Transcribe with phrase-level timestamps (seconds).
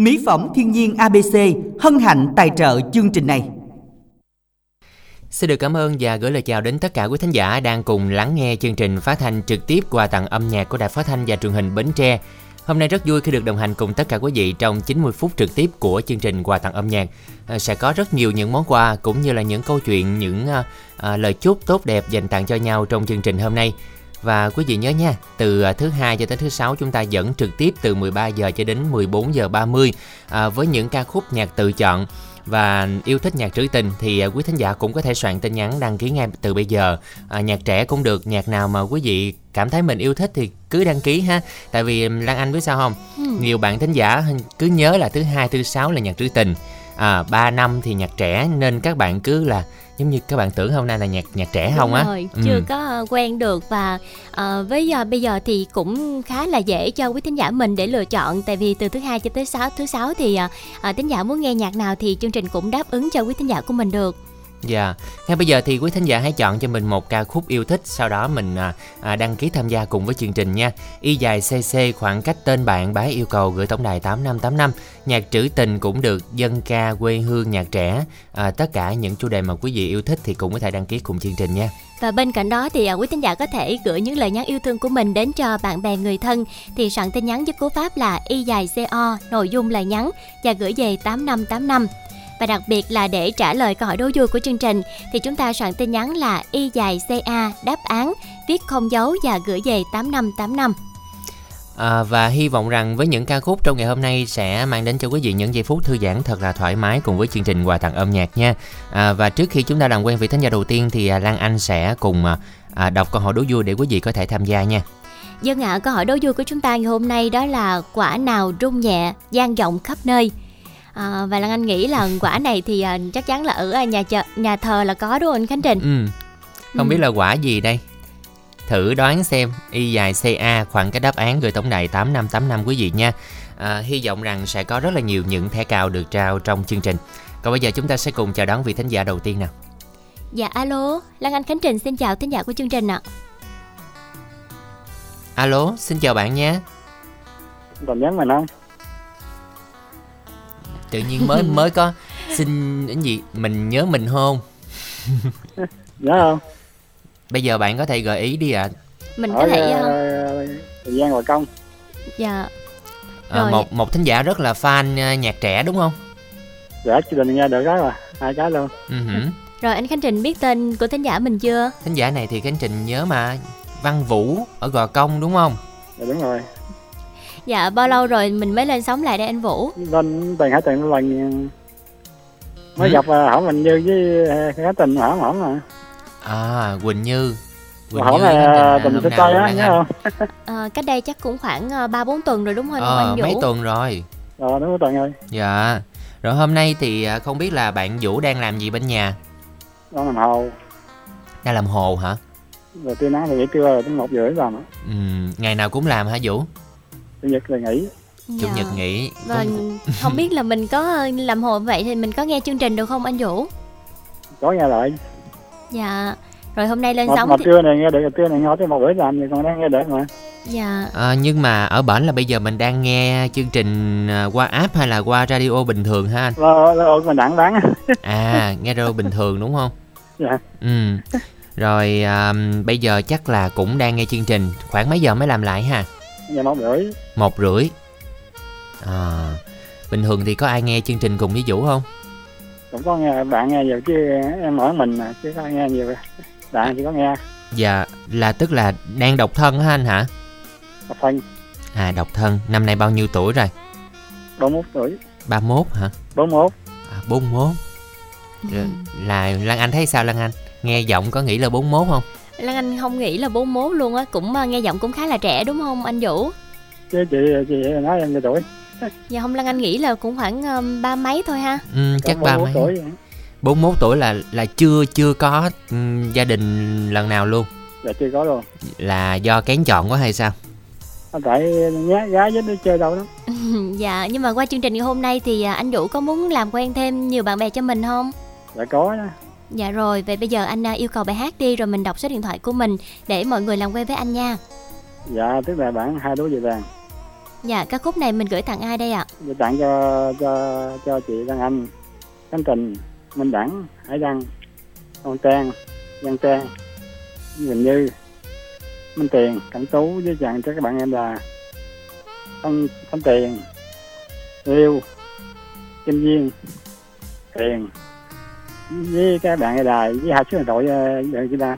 [0.00, 1.36] Mỹ phẩm thiên nhiên ABC
[1.80, 3.48] hân hạnh tài trợ chương trình này.
[5.30, 7.82] Xin được cảm ơn và gửi lời chào đến tất cả quý thính giả đang
[7.82, 10.88] cùng lắng nghe chương trình phát thanh trực tiếp qua tặng âm nhạc của Đài
[10.88, 12.20] Phát thanh và Truyền hình Bến Tre.
[12.64, 15.12] Hôm nay rất vui khi được đồng hành cùng tất cả quý vị trong 90
[15.12, 17.08] phút trực tiếp của chương trình quà tặng âm nhạc.
[17.46, 20.48] À, sẽ có rất nhiều những món quà cũng như là những câu chuyện, những
[20.48, 20.64] à,
[20.96, 23.72] à, lời chúc tốt đẹp dành tặng cho nhau trong chương trình hôm nay.
[24.22, 27.00] Và quý vị nhớ nha, từ à, thứ hai cho tới thứ sáu chúng ta
[27.00, 29.92] dẫn trực tiếp từ 13 giờ cho đến 14 giờ 30
[30.28, 32.06] à, với những ca khúc nhạc tự chọn
[32.46, 35.40] và yêu thích nhạc trữ tình thì à, quý thính giả cũng có thể soạn
[35.40, 36.96] tin nhắn đăng ký ngay từ bây giờ.
[37.28, 40.30] À, nhạc trẻ cũng được nhạc nào mà quý vị cảm thấy mình yêu thích
[40.34, 41.40] thì cứ đăng ký ha.
[41.70, 42.94] Tại vì lan anh biết sao không?
[43.16, 43.22] Ừ.
[43.40, 44.24] nhiều bạn thính giả
[44.58, 46.54] cứ nhớ là thứ hai thứ sáu là nhạc trữ tình.
[46.96, 49.64] À, 3 năm thì nhạc trẻ nên các bạn cứ là
[50.00, 52.04] giống như các bạn tưởng hôm nay là nhạc nhạc trẻ không á?
[52.34, 52.40] ừ.
[52.44, 53.98] chưa có quen được và
[54.30, 57.76] uh, với uh, bây giờ thì cũng khá là dễ cho quý thính giả mình
[57.76, 58.42] để lựa chọn.
[58.42, 60.50] Tại vì từ thứ hai cho tới sáu thứ sáu thì uh,
[60.90, 63.34] uh, thính giả muốn nghe nhạc nào thì chương trình cũng đáp ứng cho quý
[63.38, 64.29] thính giả của mình được
[64.62, 64.96] Dạ, yeah.
[65.28, 67.64] ngay bây giờ thì quý thính giả hãy chọn cho mình một ca khúc yêu
[67.64, 70.72] thích Sau đó mình à, à, đăng ký tham gia cùng với chương trình nha.
[71.00, 74.72] Y dài CC khoảng cách tên bạn bái yêu cầu gửi tổng đài 8585
[75.06, 78.04] Nhạc trữ tình cũng được, dân ca, quê hương, nhạc trẻ.
[78.32, 80.70] À, Tất cả những chủ đề mà quý vị yêu thích thì cũng có thể
[80.70, 81.70] đăng ký cùng chương trình nha.
[82.00, 84.44] Và bên cạnh đó thì à, quý thính giả có thể gửi những lời nhắn
[84.44, 86.44] yêu thương của mình đến cho bạn bè người thân.
[86.76, 90.10] Thì soạn tin nhắn với cú pháp là y dài co nội dung lời nhắn
[90.44, 91.86] và gửi về 8585
[92.40, 95.18] và đặc biệt là để trả lời câu hỏi đố vui của chương trình thì
[95.18, 98.12] chúng ta soạn tin nhắn là y dài ca đáp án
[98.48, 100.72] viết không dấu và gửi về 8585.
[101.76, 104.84] À, và hy vọng rằng với những ca khúc trong ngày hôm nay sẽ mang
[104.84, 107.26] đến cho quý vị những giây phút thư giãn thật là thoải mái cùng với
[107.26, 108.54] chương trình quà tặng âm nhạc nha.
[108.90, 111.18] À, và trước khi chúng ta làm quen vị thính giả đầu tiên thì à,
[111.18, 112.36] Lan Anh sẽ cùng à,
[112.74, 114.82] à, đọc câu hỏi đố vui để quý vị có thể tham gia nha.
[115.42, 117.82] Dân ạ, à, câu hỏi đố vui của chúng ta ngày hôm nay đó là
[117.94, 120.30] quả nào rung nhẹ, gian vọng khắp nơi
[121.00, 124.02] à, và lan anh nghĩ là quả này thì à, chắc chắn là ở nhà
[124.02, 125.78] chợ nhà thờ là có đúng không anh khánh trình?
[125.80, 126.10] Ừ.
[126.76, 126.90] Không ừ.
[126.90, 127.78] biết là quả gì đây?
[128.68, 132.28] Thử đoán xem y dài ca khoảng cái đáp án gửi tổng đài tám năm
[132.28, 133.12] tám năm quý vị nha.
[133.58, 136.64] À, hy vọng rằng sẽ có rất là nhiều những thẻ cào được trao trong
[136.64, 136.96] chương trình.
[137.42, 139.48] Còn bây giờ chúng ta sẽ cùng chào đón vị thính giả đầu tiên nào.
[140.32, 143.00] Dạ alo lan anh khánh trình xin chào thính giả của chương trình ạ.
[145.34, 146.58] Alo xin chào bạn nhé.
[147.86, 148.46] Còn nhắn mình không
[150.90, 151.92] tự nhiên mới mới có
[152.36, 154.40] xin cái gì mình nhớ mình không?
[155.98, 156.38] Nhớ không?
[157.30, 158.62] Bây giờ bạn có thể gợi ý đi ạ.
[158.62, 158.68] À.
[159.16, 160.50] mình có thể uh,
[160.84, 161.46] thời gian và công.
[162.18, 162.48] Dạ.
[163.30, 165.92] À, một một thính giả rất là fan uh, nhạc trẻ đúng không?
[166.84, 168.68] Dạ chị đình nghe được cái rồi hai cái luôn.
[168.88, 169.30] Uh-huh.
[169.60, 171.70] rồi anh khánh trình biết tên của thính giả mình chưa?
[171.84, 173.38] Thính giả này thì khánh trình nhớ mà.
[173.82, 175.56] Văn vũ ở gò công đúng không?
[175.98, 176.40] Dạ đúng rồi
[177.46, 179.70] Dạ bao lâu rồi mình mới lên sống lại đây anh Vũ?
[179.76, 181.48] Lên tiền hải tình lần
[182.76, 182.92] mới ừ.
[182.92, 185.60] gặp à, hỏi mình Như với Khánh Tình hỏi hỏi mà.
[186.22, 187.36] À Quỳnh Như.
[187.92, 190.12] Quỳnh hỏi là tình sẽ coi á nhớ không?
[190.44, 193.16] à, cách đây chắc cũng khoảng ờ, ba bốn tuần rồi đúng không ờ, anh
[193.16, 193.22] Vũ?
[193.22, 194.04] mấy tuần rồi.
[194.38, 195.12] Ờ đúng tuần rồi.
[195.28, 195.80] Dạ.
[196.22, 199.14] Rồi hôm nay thì à, không biết là bạn Vũ đang làm gì bên nhà?
[199.90, 200.44] Đang làm hồ.
[201.44, 202.16] Đang làm hồ hả?
[202.84, 204.62] Rồi tia nắng thì nghỉ trưa rồi đến một rưỡi làm á.
[204.86, 204.92] Ừ,
[205.38, 206.44] ngày nào cũng làm hả Vũ?
[207.22, 207.88] Chủ nhật là nghỉ.
[208.26, 208.52] Chủ dạ.
[208.56, 209.44] nhật nghỉ và
[210.00, 212.86] không biết là mình có làm hồ vậy thì mình có nghe chương trình được
[212.86, 213.46] không anh vũ?
[214.40, 214.92] Có nghe lại.
[215.70, 216.14] Dạ.
[216.54, 217.44] Rồi hôm nay lên mà, sóng mà thì...
[217.44, 219.68] trưa này nghe được trưa này ngồi tới một bữa làm thì còn đang nghe
[219.68, 220.04] được mà.
[220.46, 220.86] Dạ.
[220.94, 224.46] À, nhưng mà ở bển là bây giờ mình đang nghe chương trình à, qua
[224.46, 226.32] app hay là qua radio bình thường ha anh?
[226.36, 227.60] Là, là, mình đẳng đáng
[228.02, 229.70] à nghe radio bình thường đúng không?
[230.18, 230.38] Dạ.
[230.60, 230.96] Ừ.
[231.56, 232.32] Rồi à,
[232.64, 234.50] bây giờ chắc là cũng đang nghe chương trình.
[234.70, 235.84] Khoảng mấy giờ mới làm lại ha
[236.30, 236.90] nghe một rưỡi.
[237.16, 237.70] Một rưỡi.
[238.86, 239.34] À
[239.90, 241.82] bình thường thì có ai nghe chương trình cùng với vũ không?
[242.70, 243.94] Cũng có nghe bạn nghe nhiều chứ
[244.42, 245.94] em hỏi mình mà chứ có nghe nhiều.
[246.52, 247.14] Bạn chỉ có nghe.
[247.52, 250.06] Dạ là tức là đang độc thân hả anh hả?
[250.88, 251.20] Độc thân.
[251.74, 252.38] À độc thân.
[252.48, 253.50] Năm nay bao nhiêu tuổi rồi?
[254.38, 254.96] 31 tuổi.
[255.26, 255.90] 31 hả?
[256.14, 256.52] 41
[256.90, 257.48] à 41
[258.52, 258.64] ừ.
[259.06, 260.30] là Lan Anh thấy sao Lan Anh?
[260.62, 262.02] Nghe giọng có nghĩ là 41 không
[262.42, 265.18] Lan Anh không nghĩ là 41 luôn á, cũng ờ, nghe giọng cũng khá là
[265.18, 266.30] trẻ đúng không anh Vũ?
[266.90, 267.16] Chứ chị
[267.48, 268.40] chị nói em tuổi.
[269.08, 271.58] Dạ không Lan Anh nghĩ là cũng khoảng um, ba mấy thôi ha.
[271.74, 272.52] Ừ, chắc ba mấy.
[272.54, 272.78] Tuổi
[273.42, 277.44] 41 tuổi là là chưa chưa có um, gia đình lần nào luôn.
[277.84, 278.42] Dạ chưa có luôn.
[278.78, 280.32] Là do kén chọn quá hay sao?
[281.24, 281.52] Tại
[281.88, 283.02] giá giá với nó chơi đâu đó.
[283.76, 286.28] dạ nhưng mà qua chương trình ngày hôm nay thì à, anh Vũ có muốn
[286.28, 288.10] làm quen thêm nhiều bạn bè cho mình không?
[288.54, 289.04] Dạ có đó.
[289.50, 291.98] Dạ rồi, vậy bây giờ anh à, yêu cầu bài hát đi rồi mình đọc
[291.98, 292.76] số điện thoại của mình
[293.08, 294.36] để mọi người làm quen với anh nha.
[295.14, 296.62] Dạ, tức là bản hai đố về vàng.
[297.42, 299.06] Dạ, ca khúc này mình gửi tặng ai đây ạ?
[299.26, 301.66] Gửi tặng cho cho cho chị Đăng Anh,
[302.30, 302.74] Khánh Trình,
[303.14, 304.22] Minh Đẳng, Hải Đăng,
[305.02, 305.50] Con Trang,
[306.02, 306.46] Giang Trang,
[307.36, 307.88] Quỳnh Như,
[308.96, 311.18] Minh Tiền, Cảnh Tú với dặn cho các bạn em là
[312.42, 313.38] Thanh, Thanh Tiền,
[314.44, 314.80] Yêu,
[315.86, 316.30] Kim Duyên,
[317.34, 317.68] Tiền
[318.70, 321.56] với các bạn ở đài với hai số điện thoại ờ, chúng ta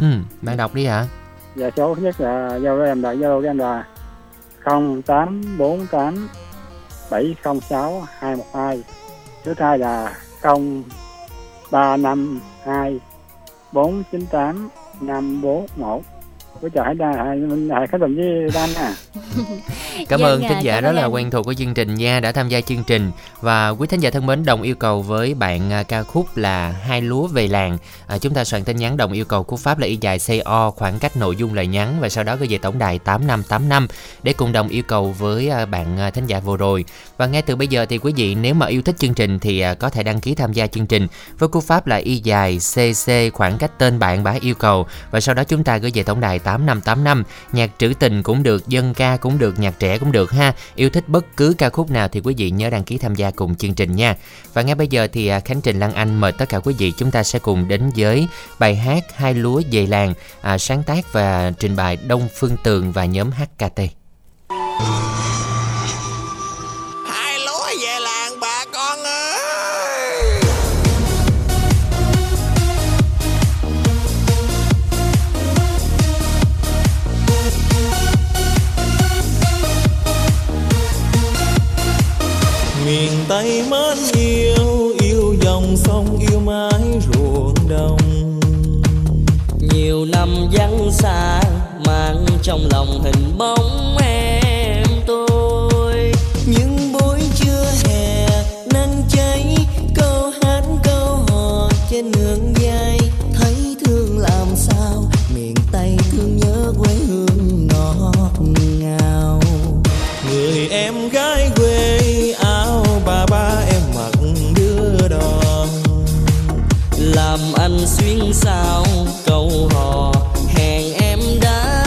[0.00, 0.06] Ừ,
[0.42, 1.06] bạn đọc đi ạ.
[1.54, 3.86] và số thứ nhất là giao em là giao em là
[4.58, 6.28] không tám bốn tám
[7.10, 8.82] bảy không sáu hai một hai.
[9.44, 10.82] Thứ hai là không
[11.70, 13.00] ba năm hai
[13.72, 14.68] bốn chín tám
[15.00, 16.02] năm bốn một
[16.60, 17.38] của chào hải đa hải
[17.70, 18.94] hải khánh bình với đan à?
[20.08, 21.94] Cảm Vâng ơn ạ, thính giả cảm rất ơn là quen thuộc của chương trình
[21.94, 23.10] nha đã tham gia chương trình.
[23.40, 26.68] Và quý thính giả thân mến đồng yêu cầu với bạn à, ca khúc là
[26.68, 27.78] hai lúa về làng.
[28.06, 30.70] À, chúng ta soạn tin nhắn đồng yêu cầu cú pháp là y dài co
[30.70, 33.88] khoảng cách nội dung lời nhắn và sau đó gửi về tổng đài 8585
[34.22, 36.84] để cùng đồng yêu cầu với à, bạn à, thính giả vừa rồi.
[37.16, 39.60] Và ngay từ bây giờ thì quý vị nếu mà yêu thích chương trình thì
[39.60, 41.06] à, có thể đăng ký tham gia chương trình
[41.38, 44.86] với cú pháp là y dài cc khoảng cách tên bạn bá yêu cầu.
[45.10, 48.68] Và sau đó chúng ta gửi về tổng đài 8585 nhạc trữ tình cũng được
[48.68, 50.54] dân ca cũng được nhạc trẻ cũng được ha.
[50.74, 53.30] Yêu thích bất cứ ca khúc nào thì quý vị nhớ đăng ký tham gia
[53.30, 54.16] cùng chương trình nha.
[54.52, 56.92] Và ngay bây giờ thì à, Khánh Trình Lan Anh mời tất cả quý vị
[56.98, 58.28] chúng ta sẽ cùng đến với
[58.58, 62.92] bài hát hai lúa về làng à, sáng tác và trình bày Đông Phương Tường
[62.92, 63.80] và nhóm HKT
[83.28, 87.98] tây mến yêu yêu dòng sông yêu mái ruộng đồng.
[89.58, 91.40] Nhiều năm vắng xa
[91.86, 96.12] mang trong lòng hình bóng em tôi.
[96.46, 98.28] Những buổi trưa hè
[98.72, 99.56] nắng cháy
[99.94, 102.52] câu hát câu hò trên nương
[117.64, 118.86] anh xuyên sao
[119.26, 120.12] câu hò,
[120.48, 121.84] hẹn em đã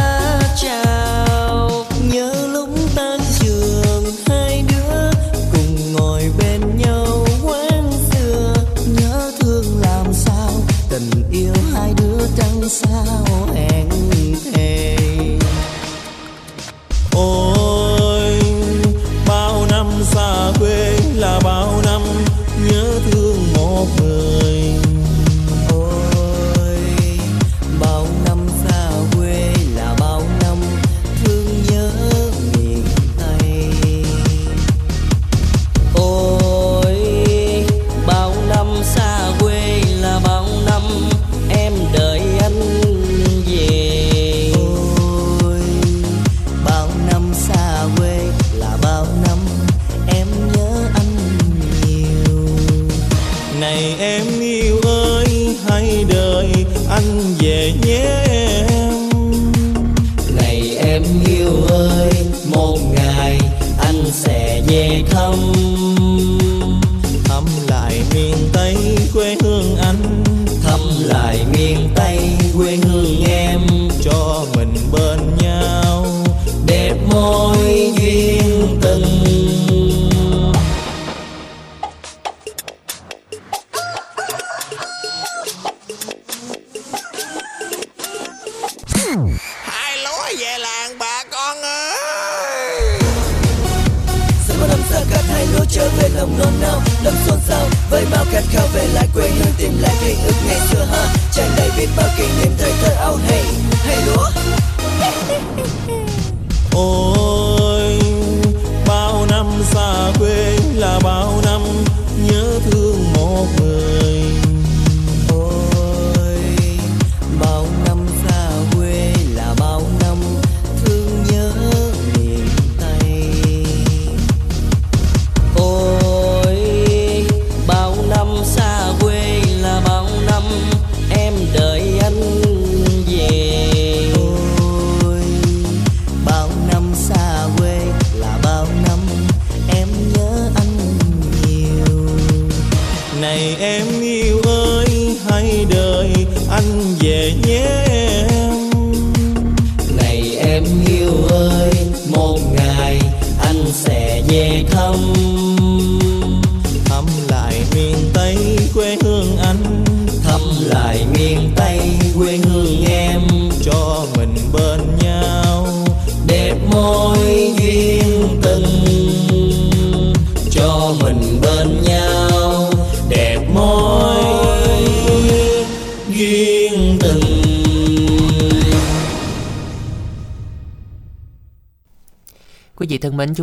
[0.62, 5.12] trao nhớ lúc tan trường, hai đứa
[5.52, 8.54] cùng ngồi bên nhau quán xưa.
[8.88, 10.52] Nhớ thương làm sao,
[10.90, 13.26] tình yêu hai đứa trăng sao,
[13.56, 13.90] hẹn
[14.54, 14.98] thề.
[17.12, 17.57] Ôi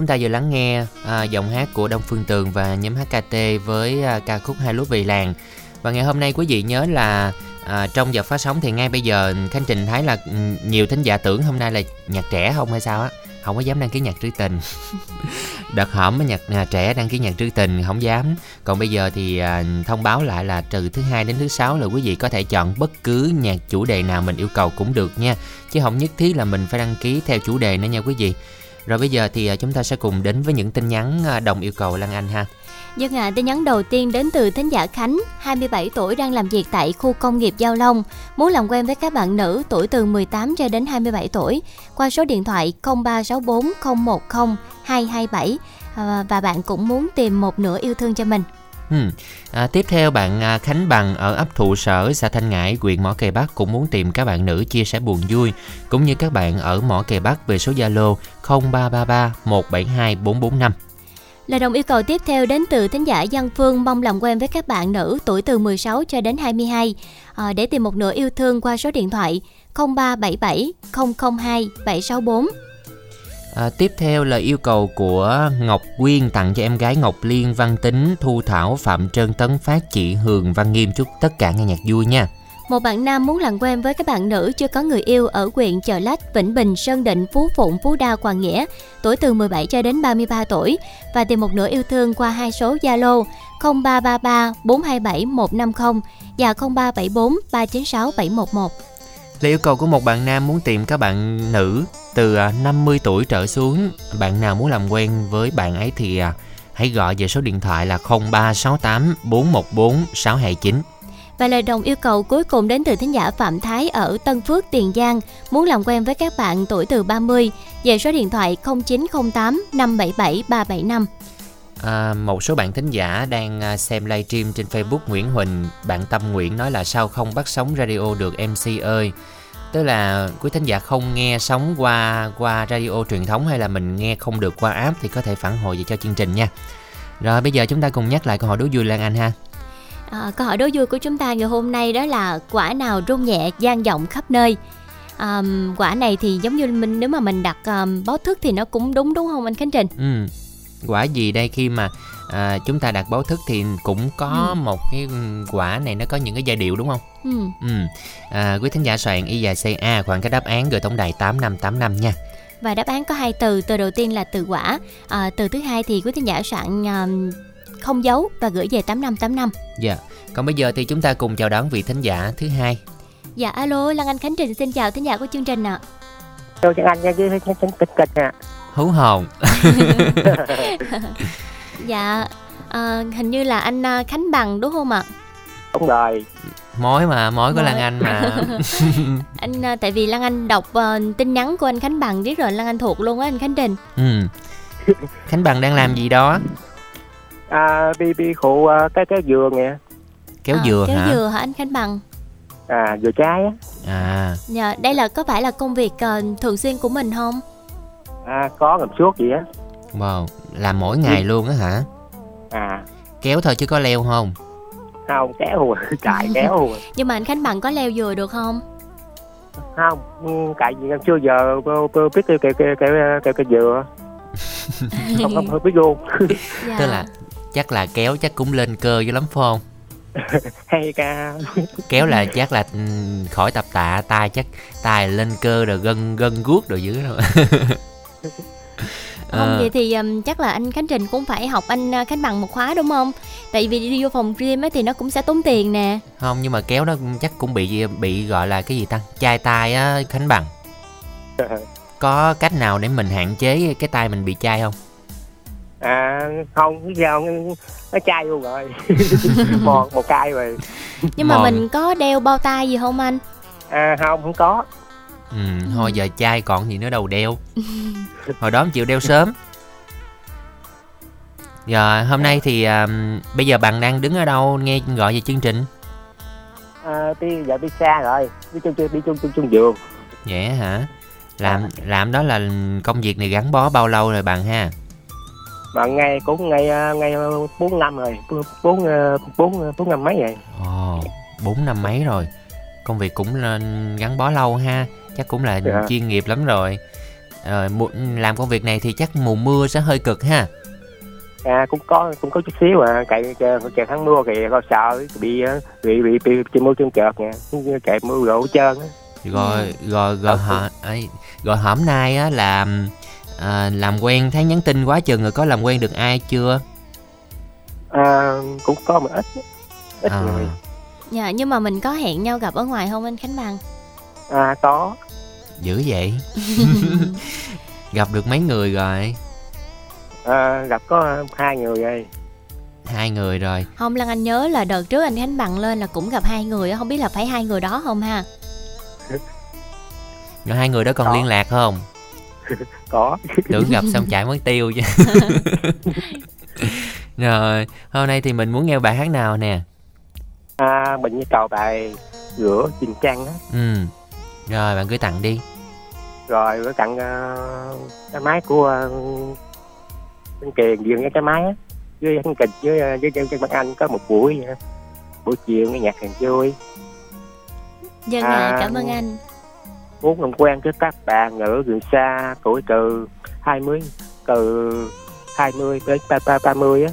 [0.04, 3.36] chúng ta vừa lắng nghe à, giọng hát của Đông Phương Tường và nhóm HKT
[3.64, 5.34] với à, ca khúc Hai lúa về làng.
[5.82, 7.32] Và ngày hôm nay quý vị nhớ là
[7.66, 10.32] à, trong giờ phát sóng thì ngay bây giờ Khánh Trình thấy là ừ,
[10.66, 13.10] nhiều thính giả tưởng hôm nay là nhạc trẻ không hay sao á?
[13.42, 14.60] Không có dám đăng ký nhạc trữ tình.
[15.74, 18.36] Đợt hổm mới nhạc à, trẻ đăng ký nhạc trữ tình không dám.
[18.64, 21.78] Còn bây giờ thì à, thông báo lại là từ thứ hai đến thứ sáu
[21.78, 24.72] là quý vị có thể chọn bất cứ nhạc chủ đề nào mình yêu cầu
[24.76, 25.34] cũng được nha.
[25.70, 28.14] Chứ không nhất thiết là mình phải đăng ký theo chủ đề nữa nha quý
[28.18, 28.34] vị
[28.86, 31.40] rồi bây giờ thì à, chúng ta sẽ cùng đến với những tin nhắn à,
[31.40, 32.46] đồng yêu cầu Lan Anh ha.
[32.96, 36.48] Dân ạ, tin nhắn đầu tiên đến từ thính giả Khánh, 27 tuổi đang làm
[36.48, 38.02] việc tại khu công nghiệp Giao Long,
[38.36, 41.62] muốn làm quen với các bạn nữ tuổi từ 18 cho đến 27 tuổi
[41.94, 43.72] qua số điện thoại 0364
[44.04, 44.18] 010
[44.82, 45.58] 227
[46.28, 48.42] và bạn cũng muốn tìm một nửa yêu thương cho mình.
[48.88, 49.10] Hmm.
[49.52, 53.02] À, tiếp theo bạn à, Khánh Bằng ở ấp Thụ Sở, xã Thanh Ngãi, huyện
[53.02, 55.52] Mỏ Cày Bắc cũng muốn tìm các bạn nữ chia sẻ buồn vui
[55.88, 58.16] cũng như các bạn ở Mỏ Cày Bắc về số Zalo
[58.48, 60.72] 0333 172 445.
[61.46, 64.38] Lời đồng yêu cầu tiếp theo đến từ thính giả Giang Phương mong làm quen
[64.38, 66.94] với các bạn nữ tuổi từ 16 cho đến 22
[67.34, 69.40] à, để tìm một nửa yêu thương qua số điện thoại
[69.74, 70.72] 0377
[71.38, 72.46] 002 764.
[73.54, 77.54] À, tiếp theo là yêu cầu của Ngọc Quyên tặng cho em gái Ngọc Liên,
[77.54, 81.50] Văn Tính, Thu Thảo, Phạm Trân, Tấn Phát, chị Hường, Văn Nghiêm chúc tất cả
[81.50, 82.28] nghe nhạc vui nha.
[82.68, 85.50] Một bạn nam muốn làm quen với các bạn nữ chưa có người yêu ở
[85.54, 88.64] huyện Chợ Lách, Vĩnh Bình, Sơn Định, Phú Phụng, Phú Đa, Hoàng Nghĩa,
[89.02, 90.78] tuổi từ 17 cho đến 33 tuổi
[91.14, 93.24] và tìm một nửa yêu thương qua hai số Zalo
[93.60, 96.02] 0333 427 150
[96.38, 98.72] và 0374 396 711.
[99.40, 102.98] Là yêu cầu của một bạn nam muốn tìm các bạn nữ từ à, 50
[102.98, 103.90] tuổi trở xuống.
[104.18, 106.34] Bạn nào muốn làm quen với bạn ấy thì à,
[106.74, 107.98] hãy gọi về số điện thoại là
[108.30, 110.82] 0368 414 629.
[111.38, 114.40] Và lời đồng yêu cầu cuối cùng đến từ thính giả Phạm Thái ở Tân
[114.40, 117.50] Phước, Tiền Giang muốn làm quen với các bạn tuổi từ 30
[117.84, 121.06] về số điện thoại 0908 577 375.
[121.82, 126.04] À, một số bạn thính giả đang à, xem livestream trên Facebook Nguyễn Huỳnh Bạn
[126.10, 129.12] Tâm Nguyễn nói là sao không bắt sóng radio được MC ơi
[129.72, 133.68] Tức là quý thính giả không nghe sóng qua qua radio truyền thống hay là
[133.68, 136.34] mình nghe không được qua app thì có thể phản hồi về cho chương trình
[136.34, 136.48] nha
[137.20, 139.32] Rồi bây giờ chúng ta cùng nhắc lại câu hỏi đố vui Lan Anh ha
[140.10, 143.00] À, câu hỏi đố vui của chúng ta ngày hôm nay đó là quả nào
[143.08, 144.56] rung nhẹ gian vọng khắp nơi.
[145.16, 145.42] À,
[145.76, 148.64] quả này thì giống như mình nếu mà mình đặt um, báo thức thì nó
[148.64, 149.86] cũng đúng đúng không anh Khánh Trình?
[149.98, 150.26] Ừ.
[150.86, 151.90] Quả gì đây khi mà
[152.30, 154.54] à, chúng ta đặt báo thức thì cũng có Ừ.
[154.54, 155.08] một cái
[155.52, 157.00] quả này nó có những cái giai điệu đúng không?
[157.24, 157.30] Ừ.
[157.68, 157.74] Ừ.
[158.30, 161.12] À, quý thính giả soạn y dài CA khoảng cái đáp án gửi tổng đài
[161.18, 162.12] 8585 nha.
[162.60, 165.60] Và đáp án có hai từ, từ đầu tiên là từ quả, à, từ thứ
[165.60, 167.30] hai thì quý thính giả soạn um,
[167.80, 169.50] không dấu và gửi về 8585.
[169.80, 169.96] Dạ.
[170.34, 172.78] Còn bây giờ thì chúng ta cùng chào đón vị thính giả thứ hai.
[173.36, 175.80] Dạ alo, Lan Anh Khánh Trình xin chào thính giả của chương trình ạ.
[176.60, 177.28] Tôi Trần Anh nha chứ
[177.60, 178.30] xin kịch kịch nè.
[178.74, 179.26] Hú hồn.
[181.86, 182.26] Dạ,
[182.68, 185.02] à, hình như là anh à, Khánh Bằng đúng không ạ?
[185.72, 186.24] Đúng rồi.
[186.78, 187.64] mối mà, mối của Mối.
[187.64, 188.20] Lan Anh mà.
[189.38, 192.38] Anh à, tại vì Lan Anh đọc ờ, tin nhắn của anh Khánh Bằng biết
[192.38, 193.76] rồi Lan Anh thuộc luôn á anh Khánh Trình.
[193.96, 194.20] ừ.
[195.26, 196.38] Khánh Bằng đang làm gì đó?
[197.48, 199.74] À, đi đi khụ à, cái cái dừa nè.
[200.44, 201.08] Kéo À, dừa kéo hả?
[201.14, 201.98] dừa hả anh Khánh Bằng?
[202.68, 203.50] À, dừa trái á.
[203.86, 207.40] À, Dạ, đây là có phải là công việc ờ, thường xuyên của mình không?
[208.26, 209.44] À, có ngầm suốt gì á.
[209.92, 210.26] wow.
[210.58, 211.82] Làm mỗi ngày luôn á hả?
[212.50, 212.82] À,
[213.22, 214.32] Kéo thôi chứ có leo không?
[215.08, 216.78] không kéo rồi, cài kéo rồi.
[216.96, 218.60] Nhưng mà anh Khánh Bằng có leo dừa được không?
[219.76, 222.90] Không, ừ, cài gì chưa giờ tôi, tôi biết cái cái cái cái
[223.24, 223.84] cái, cái dừa.
[225.22, 225.98] không, không, không biết luôn.
[226.66, 226.76] Dạ.
[226.78, 227.04] Tức là
[227.54, 229.60] chắc là kéo chắc cũng lên cơ dữ lắm phải không?
[230.66, 231.34] Hay ca.
[231.88, 232.78] Kéo là chắc là ừ,
[233.30, 234.46] khỏi tập tạ tay chắc
[234.82, 237.18] tay lên cơ rồi gân gân guốc rồi dữ rồi.
[239.30, 242.04] Không Ờ, vậy thì ừm, chắc là anh Khánh Trình cũng phải học anh à,
[242.04, 243.12] Khánh Bằng một khóa đúng không?
[243.52, 245.98] Tại vì đi vô phòng gym ấy thì nó cũng sẽ tốn tiền nè.
[246.20, 249.38] không nhưng mà kéo nó chắc cũng bị bị gọi là cái gì ta chai
[249.38, 250.44] tay á khánh bằng
[251.98, 254.74] có cách nào để mình hạn chế cái tay mình bị chai không
[255.80, 256.20] À,
[256.54, 257.20] không, cái dao
[257.92, 258.74] nó chai luôn rồi.
[259.60, 260.56] một một cay rồi.
[261.16, 261.42] Nhưng mà Mòn.
[261.42, 263.18] mình có đeo bao tay gì không anh?
[263.68, 264.64] À, không, không có.
[265.34, 267.38] Ừ, thôi giờ chai còn gì nữa đâu đeo.
[268.40, 269.32] Hồi đó em chịu đeo sớm.
[271.66, 272.86] Rồi hôm nay thì à,
[273.36, 274.58] bây giờ bạn đang đứng ở đâu?
[274.58, 275.64] Nghe gọi về chương trình?
[276.84, 278.30] à, đi giờ đi xa rồi.
[278.52, 279.74] Đi chung đi chung chung chung giường.
[280.24, 280.86] Vậy á hả?
[281.38, 282.40] Làm làm đó là
[282.84, 284.70] công việc này gắn bó bao lâu rồi bạn ha?
[285.74, 287.14] mà ngay cũng ngay ờ, ngay
[287.58, 288.18] bốn năm rồi.
[288.62, 288.86] Bốn
[289.36, 290.36] bốn bốn năm mấy rồi.
[290.64, 291.00] Ồ,
[291.44, 292.28] bốn năm mấy rồi.
[292.84, 293.34] Công việc cũng
[293.96, 295.84] gắn bó lâu ha, chắc cũng là Dạ.
[295.88, 296.78] chuyên nghiệp lắm rồi.
[297.50, 300.46] Rồi mùa- làm công việc này thì chắc mùa mưa sẽ hơi cực ha.
[301.44, 304.60] à cũng có cũng có chút xíu à chạy chờ chờ tháng mưa kìa coi
[304.70, 307.30] sợ bị ờ, bị bị bị trên mưa chân trượt nha
[307.84, 308.86] chạy mưa hết trơn á
[309.24, 311.08] Rồi rồi rồi họ ấy,
[311.42, 312.66] rồi hôm nay á là
[313.40, 316.60] à, làm quen thấy nhắn tin quá chừng rồi có làm quen được ai chưa?
[317.90, 318.32] à,
[318.64, 319.24] cũng có một ít
[320.02, 320.46] ít À, người
[321.10, 323.58] Dạ, nhưng mà mình có hẹn nhau gặp ở ngoài không anh Khánh Bằng?
[324.30, 324.94] à có
[325.64, 326.14] dữ vậy.
[327.92, 329.16] Gặp được mấy người rồi?
[330.24, 332.06] à, gặp có hai người rồi
[332.86, 333.66] Hai người rồi.
[333.76, 336.44] Không Lan Anh nhớ là đợt trước anh Khánh Bằng lên là cũng gặp hai
[336.44, 338.24] người á, không biết là phải hai người đó không ha?
[340.44, 341.14] Rồi hai người đó còn Có.
[341.14, 341.78] liên lạc không?
[342.90, 343.16] có
[343.48, 344.80] Tưởng gặp xong chạy mất tiêu chứ.
[347.16, 349.60] rồi, hôm nay thì mình muốn nghe bài hát nào nè?
[350.56, 351.94] à bệnh như cầu bài
[352.36, 353.74] rửa chìm trăng á Ừ.
[354.48, 355.40] Rồi bạn cứ tặng đi.
[356.28, 359.38] Rồi với tặng uh, cái máy của uh,
[360.40, 361.52] bên kiền dường cái cái máy á.
[362.00, 364.54] Với anh kịch với ờ, với với, với Văn anh có một buổi ờ,
[365.24, 366.54] buổi chiều nghe nhạc hàng vui.
[368.06, 369.16] Dân à, À, cảm ơn anh.
[370.02, 373.08] muốn làm quen với các bạn ở gần xa tuổi từ
[373.40, 373.80] 20
[374.26, 374.70] từ
[375.36, 376.92] 20 đến ba ba ba mươi á.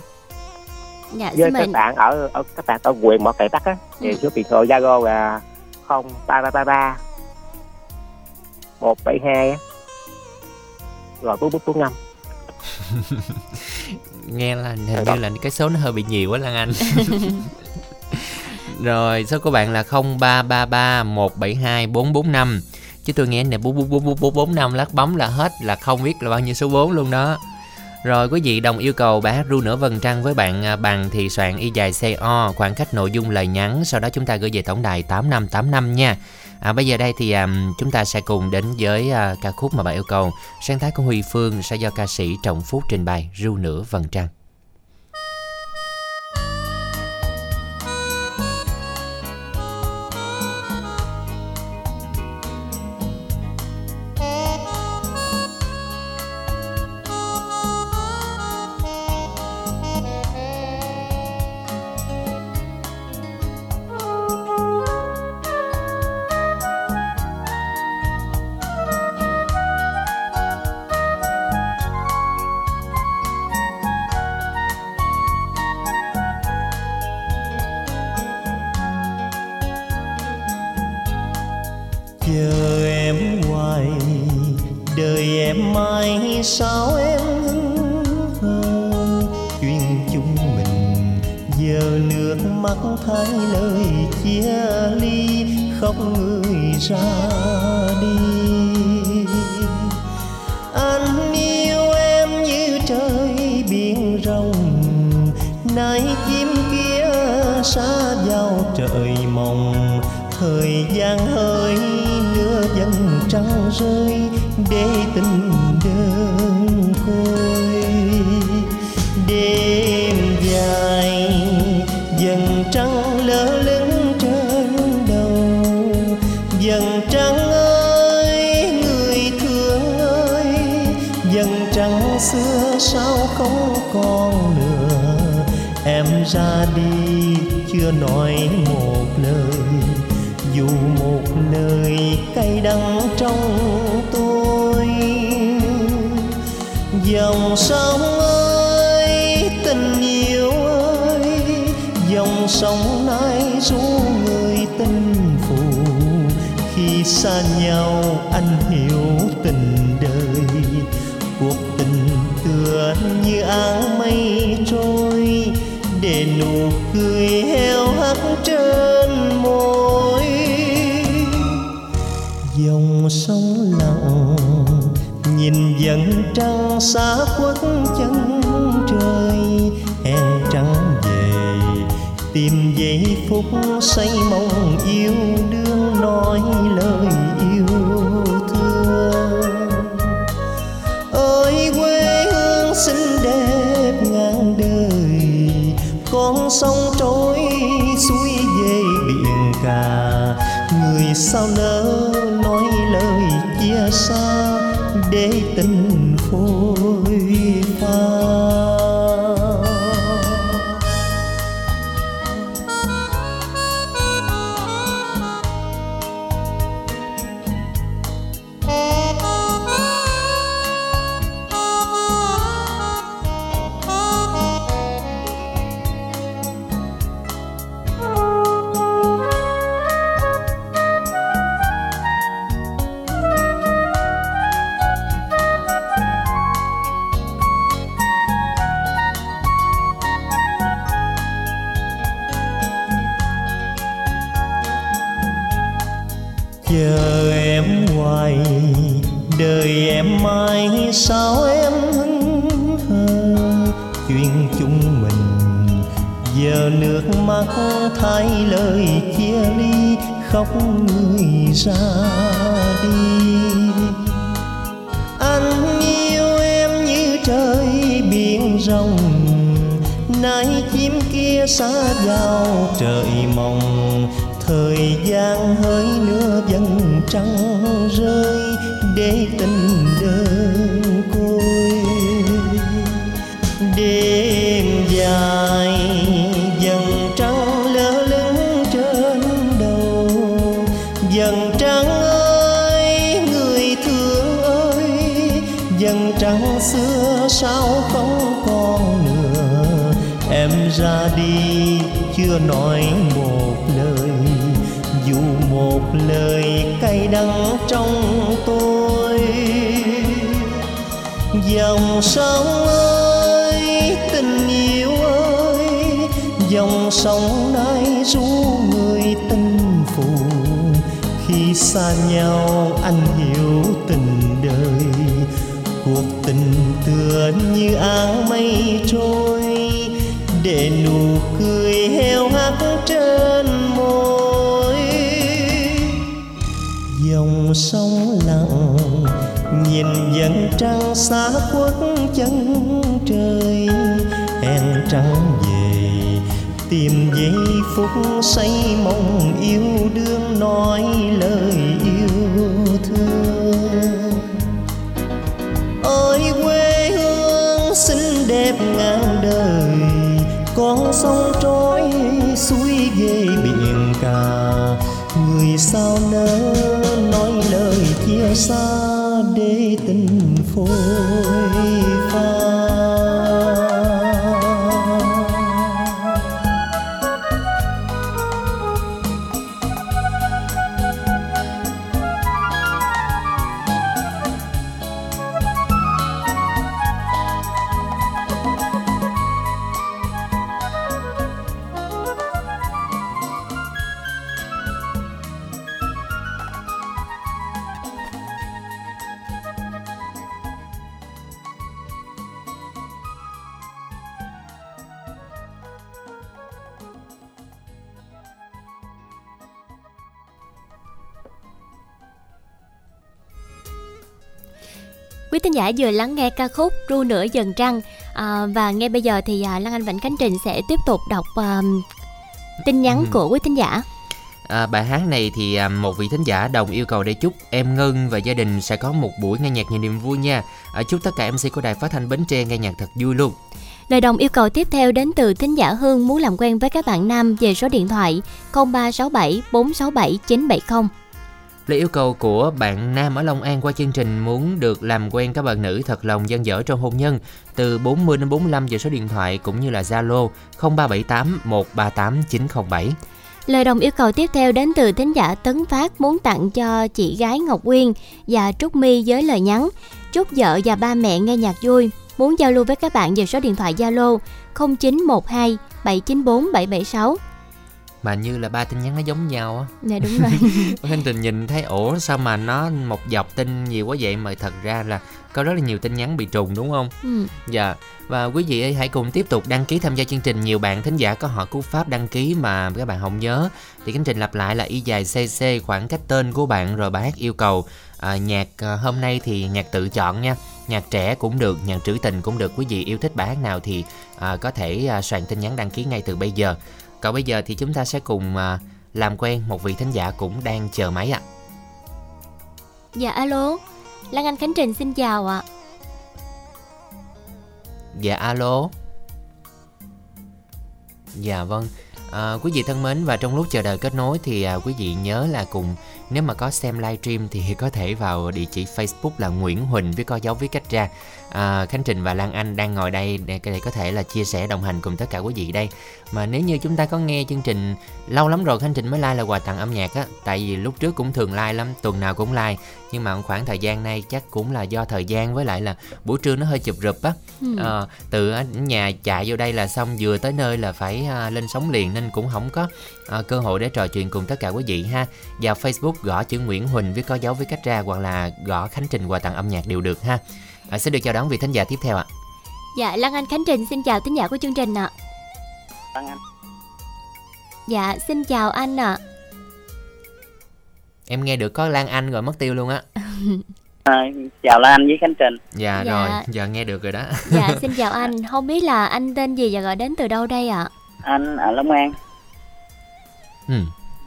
[1.13, 3.75] Dạ, với các bạn ở, ở các bạn ở huyện Mỏ Cày Bắc á.
[3.99, 4.17] Thì Ừ.
[4.21, 5.41] số điện thoại Zalo là
[5.87, 6.97] không ba ba ba ba
[8.81, 9.57] một bảy hai á
[11.21, 11.91] rồi bốn bốn bốn năm
[14.27, 16.71] Nghe là hình như là cái số nó hơi bị nhiều quá Lan Anh.
[18.83, 22.61] rồi, số của bạn là 0333 172 445.
[23.03, 26.53] Chứ tôi nghe này 44445 lát bấm là hết là không biết là bao nhiêu
[26.53, 27.37] số 4 luôn đó.
[28.03, 30.75] Rồi quý vị đồng yêu cầu bài hát ru nửa vầng trăng với bạn à,
[30.75, 34.25] bằng thì soạn y dài CO khoảng cách nội dung lời nhắn sau đó chúng
[34.25, 36.17] ta gửi về tổng đài 8585 nha.
[36.61, 39.73] À, bây giờ đây thì um, chúng ta sẽ cùng đến với uh, ca khúc
[39.73, 42.83] mà bạn yêu cầu sáng tác của Huy Phương sẽ do ca sĩ Trọng Phúc
[42.89, 44.27] trình bày ru nửa vầng trăng.
[201.15, 202.11] Sao nỡ
[202.43, 203.21] nói lời
[203.59, 204.57] chia xa
[205.11, 205.80] để tình
[371.53, 371.90] me.
[415.77, 417.81] Vừa lắng nghe ca khúc Ru nửa dần trăng
[418.13, 421.01] à, và ngay bây giờ thì à, Lan Anh Vĩnh Khánh Trình sẽ tiếp tục
[421.09, 421.61] đọc à,
[422.65, 423.05] tin nhắn Ừ.
[423.11, 423.81] của quý thính giả.
[424.47, 427.33] À, bài hát này thì à, một vị thính giả đồng yêu cầu để chúc
[427.49, 430.43] em Ngân và gia đình sẽ có một buổi nghe nhạc nhiều niềm vui nha.
[430.73, 433.15] À, chúc tất cả MC của đài phát thanh Bến Tre nghe nhạc thật vui
[433.15, 433.31] luôn.
[433.89, 436.69] Lời đồng yêu cầu tiếp theo đến từ thính giả Hương muốn làm quen với
[436.69, 438.21] các bạn nam về số điện thoại
[438.53, 440.89] 0367 467 970.
[441.67, 445.13] Lời yêu cầu của bạn Nam ở Long An qua chương trình muốn được làm
[445.13, 447.19] quen các bạn nữ thật lòng dân dở trong hôn nhân,
[447.55, 450.29] từ 40 đến 45 giờ số điện thoại cũng như là Zalo
[450.61, 452.89] 0378 138 907.
[453.45, 456.87] Lời đồng yêu cầu tiếp theo đến từ thính giả Tấn Phát muốn tặng cho
[456.87, 457.93] chị gái Ngọc Uyên
[458.27, 459.69] và Trúc My với lời nhắn,
[460.13, 461.89] chúc vợ và ba mẹ nghe nhạc vui.
[462.17, 464.17] Muốn giao lưu với các bạn về số điện thoại Zalo
[464.55, 467.17] 0912 794 776
[468.03, 469.65] mà như là ba tin nhắn nó giống nhau á.
[469.83, 470.31] Dạ đúng rồi.
[470.89, 474.17] Khánh Trình nhìn thấy ủa sao mà nó một dọc tin nhiều quá vậy?
[474.17, 474.99] Mà thật ra là
[475.33, 476.89] có rất là nhiều tin nhắn bị trùng đúng không?
[477.03, 477.27] Ừ.
[477.49, 477.75] Dạ.
[478.07, 480.41] Và quý vị ơi hãy cùng tiếp tục đăng ký tham gia chương trình.
[480.41, 483.49] Nhiều bạn thính giả có họ cú pháp đăng ký mà các bạn không nhớ.
[483.85, 486.89] Thì Khánh Trình lặp lại là y dài cc khoảng cách tên của bạn rồi
[486.89, 487.65] bài hát yêu cầu.
[487.97, 490.35] À, nhạc à, hôm nay thì nhạc tự chọn nha.
[490.67, 492.51] Nhạc trẻ cũng được nhạc trữ tình cũng được.
[492.57, 493.83] Quý vị yêu thích bài hát nào thì
[494.19, 496.55] à, có thể à, soạn tin nhắn đăng ký ngay từ bây giờ
[497.01, 498.59] còn bây giờ thì chúng ta sẽ cùng à,
[498.93, 501.21] làm quen một vị thính giả cũng đang chờ máy ạ
[502.95, 503.57] Dạ alo.
[504.11, 505.43] Lan Anh Khánh Trình xin chào ạ.
[507.99, 508.69] Dạ alo
[511.15, 511.67] Dạ vâng
[512.11, 514.73] à, Quý vị thân mến và trong lúc chờ đợi kết nối thì à, quý
[514.77, 515.75] vị nhớ là cùng
[516.09, 519.91] Nếu mà có xem livestream thì có thể vào địa chỉ Facebook là Nguyễn Huỳnh
[519.91, 520.89] với có dấu viết cách ra
[521.31, 524.23] à, Khánh Trình và Lan Anh đang ngồi đây để để có thể là chia
[524.23, 525.69] sẻ đồng hành cùng tất cả quý vị đây.
[526.11, 527.75] Mà nếu như chúng ta có nghe chương trình
[528.07, 530.05] lâu lắm rồi Khánh Trình mới like là quà tặng âm nhạc á.
[530.23, 532.57] Tại vì lúc trước cũng thường like lắm, tuần nào cũng like.
[532.91, 535.75] Nhưng mà khoảng thời gian nay chắc cũng là do thời gian với lại là
[536.05, 537.13] buổi trưa nó hơi chụp rụp á.
[537.41, 537.55] Ừ.
[537.57, 541.47] Ờ, từ nhà chạy vô đây là xong vừa tới nơi là phải à, lên
[541.47, 542.67] sóng liền nên cũng không có
[543.07, 545.05] à, cơ hội để trò chuyện cùng tất cả quý vị ha.
[545.41, 548.67] Vào Facebook gõ chữ Nguyễn Huỳnh với có dấu với cách ra hoặc là gõ
[548.67, 550.19] Khánh Trình quà tặng âm nhạc đều được ha
[550.71, 552.05] à, sẽ được chào đón vị thính giả tiếp theo ạ
[552.77, 554.89] Dạ Lan Anh Khánh Trình xin chào tín giả của chương trình ạ.
[555.95, 556.17] Lan Anh.
[557.67, 558.97] Dạ xin chào anh ạ.
[561.07, 562.81] em nghe được có Lan Anh rồi mất tiêu luôn á
[563.83, 563.93] À,
[564.43, 565.35] chào Lan Anh với Khánh Trình.
[565.53, 565.91] dạ, Dạ.
[565.91, 568.25] rồi giờ nghe được rồi đó Dạ xin chào anh.
[568.25, 570.69] Không biết là anh tên gì và gọi đến từ đâu đây ạ?
[571.03, 571.93] Anh ở Long An.
[573.47, 573.53] ừ.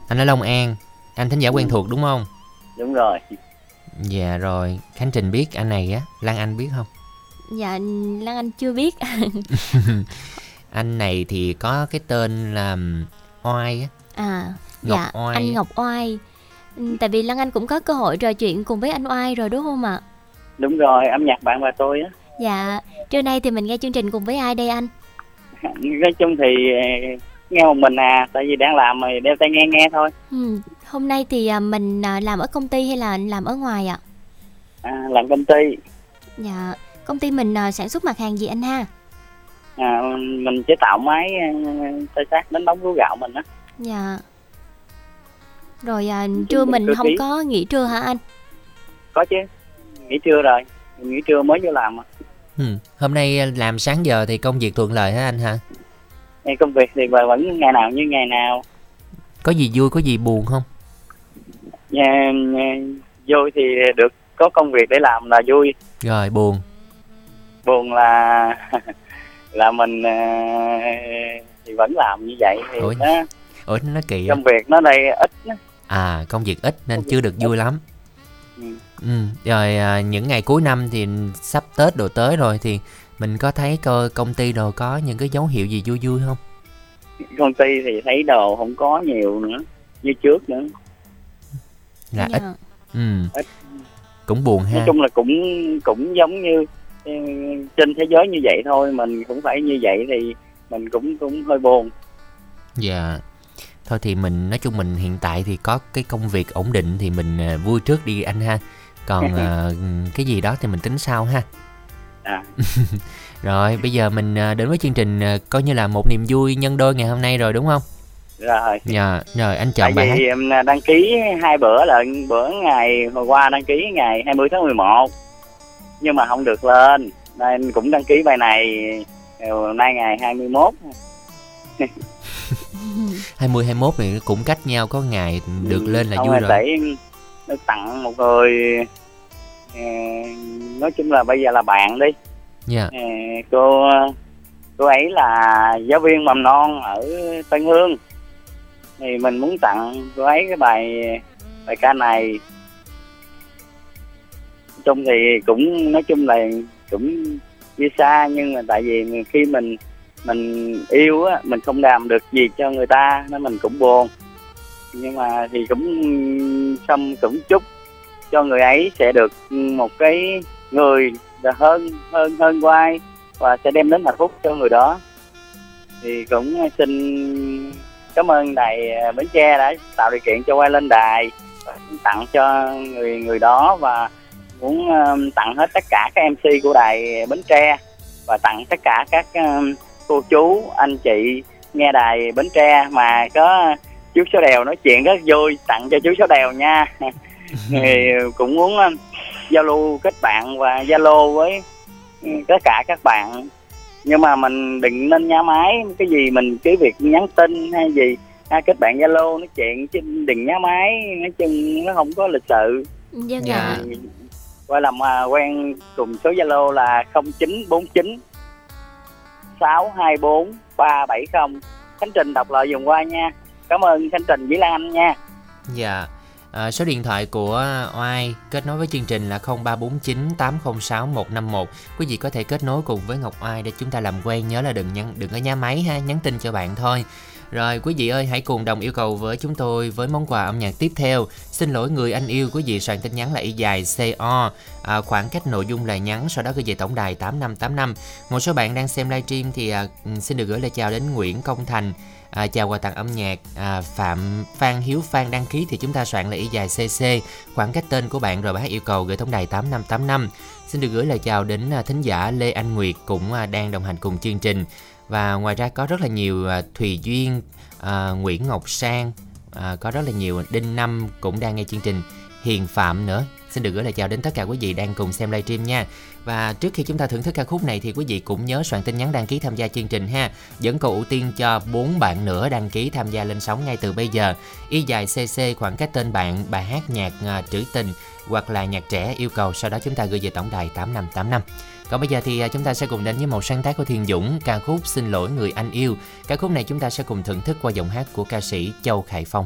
[0.07, 0.75] anh ở Long An
[1.15, 2.25] anh thính giả quen thuộc đúng không
[2.77, 3.19] Đúng rồi.
[4.01, 6.85] Dạ rồi Khánh Trình biết anh này á Lan Anh biết không
[7.51, 7.71] Dạ
[8.21, 8.95] Lan Anh chưa biết.
[10.71, 12.77] anh này thì có cái tên là
[13.43, 13.87] Oai á
[14.25, 14.43] À
[14.81, 15.53] Ngọc dạ Oai anh.
[15.53, 16.19] Ngọc Oai.
[16.77, 19.35] Ừ, Tại vì Lan Anh cũng có cơ hội trò chuyện cùng với anh Oai
[19.35, 19.99] rồi đúng không ạ?
[20.57, 22.09] Đúng rồi, âm nhạc bạn và tôi á.
[22.41, 22.79] Dạ
[23.09, 24.87] trưa nay thì mình nghe chương trình cùng với ai đây anh?
[25.81, 26.45] Nói chung thì
[27.49, 30.09] nghe một mình à, tại vì đang làm rồi đeo tai nghe nghe thôi.
[30.31, 30.59] Ừ.
[30.87, 33.87] Hôm nay thì à, mình à, làm ở công ty hay là làm ở ngoài
[33.87, 33.99] ạ?
[34.81, 35.77] À, làm công ty.
[36.37, 36.73] Dạ
[37.05, 38.85] công ty mình à, sản xuất mặt hàng gì anh ha?
[39.75, 41.29] À, mình chế tạo máy
[42.15, 43.41] tay sát đánh bóng lúa gạo mình á.
[43.79, 44.17] Dạ.
[45.81, 48.17] Rồi à, trưa mình không có nghỉ trưa hả anh?
[49.13, 49.35] Có chứ.
[50.07, 50.61] Nghỉ trưa rồi.
[50.97, 51.99] Nghỉ trưa mới vô làm.
[51.99, 52.03] à.
[52.57, 52.63] ừ.
[52.99, 55.59] hôm nay làm sáng giờ thì công việc thuận lợi hả anh ha
[56.43, 58.63] Nghe công việc thì vẫn ngày nào như ngày nào.
[59.43, 60.63] có gì vui có gì buồn không
[61.89, 62.75] Nha, nha,
[63.27, 63.61] vui thì
[63.95, 65.73] được có công việc để làm là vui.
[66.01, 66.57] rồi buồn
[67.65, 68.55] Buồn là
[69.51, 70.11] là mình ờ,
[71.65, 72.93] thì vẫn làm như vậy thì Ủa?
[72.99, 73.05] nó,
[73.65, 75.55] ủa nó kỳ công việc nó đây ít á.
[75.87, 77.79] à công việc ít nên chưa được vui lắm
[78.57, 78.63] Ừ.
[79.01, 79.07] ừ.
[79.45, 81.07] rồi à, những ngày cuối năm thì
[81.41, 82.79] sắp tết đồ tới rồi thì
[83.19, 86.19] mình có thấy coi công ty đồ có những cái dấu hiệu gì vui vui
[86.25, 86.37] không
[87.37, 89.57] công ty thì thấy đồ không có nhiều nữa
[90.03, 90.61] như trước nữa
[92.15, 92.37] là Dạ.
[92.37, 92.43] ít.
[92.93, 93.23] Ừ.
[93.33, 93.45] Ít.
[94.25, 94.83] cũng buồn nói ha.
[94.85, 95.29] chung là cũng
[95.83, 96.65] cũng giống như
[97.03, 97.11] ừ,
[97.77, 100.33] trên thế giới như vậy thôi mình cũng phải như vậy thì
[100.69, 101.89] mình cũng cũng hơi buồn.
[102.75, 103.19] Dạ.
[103.85, 106.97] Thôi thì mình nói chung mình hiện tại thì có cái công việc ổn định
[106.99, 108.57] thì mình à, vui trước đi anh ha.
[109.07, 109.69] Còn à,
[110.15, 111.41] cái gì đó thì mình tính sau ha.
[112.23, 112.43] À.
[113.43, 116.55] Rồi bây giờ mình à, đến với chương trình coi như là một niềm vui
[116.55, 117.81] nhân đôi ngày hôm nay rồi đúng không
[118.39, 118.79] rồi.
[118.85, 122.49] Dạ rồi anh tại chọn bài hát vì em đăng ký hai bữa là bữa
[122.63, 125.09] ngày hồi qua đăng ký ngày 20 tháng 11
[126.01, 128.65] nhưng mà không được lên nên cũng đăng ký bài này
[129.39, 130.73] ờ, nay ngày 21
[133.37, 136.49] 20 21 thì cũng cách nhau có ngày được lên là Không, vui rồi.
[136.49, 136.77] để
[137.47, 138.51] được tặng một người
[139.75, 139.81] ờ,
[140.79, 142.07] nói chung là bây giờ là bạn đi.
[142.65, 142.89] Dạ.
[142.91, 142.99] Ờ,
[143.51, 143.89] cô
[144.77, 147.01] cô ấy là giáo viên mầm non ở
[147.49, 147.95] Tân Hương
[148.99, 151.03] thì mình muốn tặng cô ấy cái bài
[151.65, 152.39] bài ca này.
[154.85, 156.35] Chung thì cũng, nói chung là
[156.91, 157.37] cũng
[157.77, 159.75] đi xa, nhưng mà tại vì khi mình
[160.25, 164.07] mình yêu á, mình không làm được gì cho người ta, nên mình cũng buồn.
[164.93, 167.63] Nhưng mà thì cũng xong, cũng chúc
[168.31, 172.99] cho người ấy sẽ được một cái người là hơn hơn hơn quay
[173.39, 174.99] và sẽ đem đến hạnh phúc cho người đó.
[176.01, 177.71] Thì cũng xin
[178.15, 181.31] cảm ơn đài Bến Tre đã tạo điều kiện cho quay lên đài
[182.03, 184.09] tặng cho người người đó và
[184.61, 187.77] muốn um, tặng hết tất cả các MC của đài Bến Tre
[188.27, 189.75] và tặng tất cả các um,
[190.07, 193.75] cô chú anh chị nghe đài Bến Tre mà có
[194.13, 196.85] chú số đèo nói chuyện rất vui tặng cho chú số đèo nha.
[197.69, 198.97] Thì cũng muốn
[199.49, 201.61] giao lưu kết bạn và zalo với
[202.47, 203.47] tất cả các bạn
[204.05, 207.91] nhưng mà mình đừng nên nhá máy cái gì mình cứ việc nhắn tin hay
[207.91, 208.17] gì
[208.49, 210.91] ha, kết bạn zalo nói chuyện chứ đừng nhá máy
[211.21, 213.55] nói chung nó không có lịch sự Vâng Dạ.
[213.55, 213.77] ạ.
[214.67, 218.17] qua làm à, quen cùng số zalo là 0949
[219.59, 221.61] 624 370
[221.99, 223.29] Khánh Trình đọc lại dùng qua nha
[223.69, 225.13] cảm ơn Khánh Trình với Lan Anh nha
[225.73, 226.07] Dạ.
[226.55, 231.69] À, số điện thoại của Oai kết nối với chương trình là 0349 806 151.
[231.99, 234.47] Quý vị có thể kết nối cùng với Ngọc Oai để chúng ta làm quen.
[234.47, 237.05] Nhớ là đừng nhắn đừng có nhá máy ha, nhắn tin cho bạn thôi.
[237.51, 240.45] Rồi quý vị ơi hãy cùng đồng yêu cầu với chúng tôi với món quà
[240.45, 241.27] âm nhạc tiếp theo.
[241.51, 244.51] Xin lỗi người anh yêu quý vị soạn tin nhắn là y dài CO
[244.83, 247.93] à, khoảng cách nội dung lời nhắn sau đó gửi về tổng đài 8585.
[248.29, 249.87] Một số bạn đang xem livestream thì à,
[250.21, 251.93] xin được gửi lời chào đến Nguyễn Công Thành.
[252.35, 253.39] À, chào quà tặng âm nhạc.
[253.55, 257.25] À, Phạm Phan Hiếu Phan đăng ký thì chúng ta soạn là y dài CC
[257.55, 260.29] khoảng cách tên của bạn rồi bác yêu cầu gửi tổng đài 8585
[260.67, 263.71] xin được gửi lời chào đến à, thính giả Lê Anh Nguyệt cũng à, đang
[263.71, 264.65] đồng hành cùng chương trình.
[265.07, 267.41] Và ngoài ra có rất là nhiều à, Thùy Duyên
[267.79, 269.11] à, Nguyễn Ngọc Sang
[269.51, 272.01] à, có rất là nhiều Đinh Năm cũng đang nghe chương trình.
[272.43, 273.25] Hiền Phạm nữa.
[273.51, 275.85] Xin được gửi lời chào đến tất cả quý vị đang cùng xem livestream nha
[276.25, 278.63] và trước khi chúng ta thưởng thức ca khúc này thì quý vị cũng nhớ
[278.63, 281.61] soạn tin nhắn đăng ký tham gia chương trình ha dẫn cầu ưu tiên cho
[281.73, 284.33] bốn bạn nữa đăng ký tham gia lên sóng ngay từ bây giờ
[284.69, 287.87] y dài cc khoảng cách tên bạn, bài hát nhạc ờ, trữ tình
[288.27, 291.41] hoặc là nhạc trẻ yêu cầu sau đó chúng ta gửi về tổng đài 8585
[291.89, 293.85] còn bây giờ thì ờ, chúng ta sẽ cùng đến với một sáng tác của
[293.85, 295.97] Thiên Dũng, ca khúc Xin lỗi người anh yêu.
[296.27, 298.73] Ca khúc này chúng ta sẽ cùng thưởng thức qua giọng hát của ca sĩ
[298.83, 299.45] Châu Khải Phong.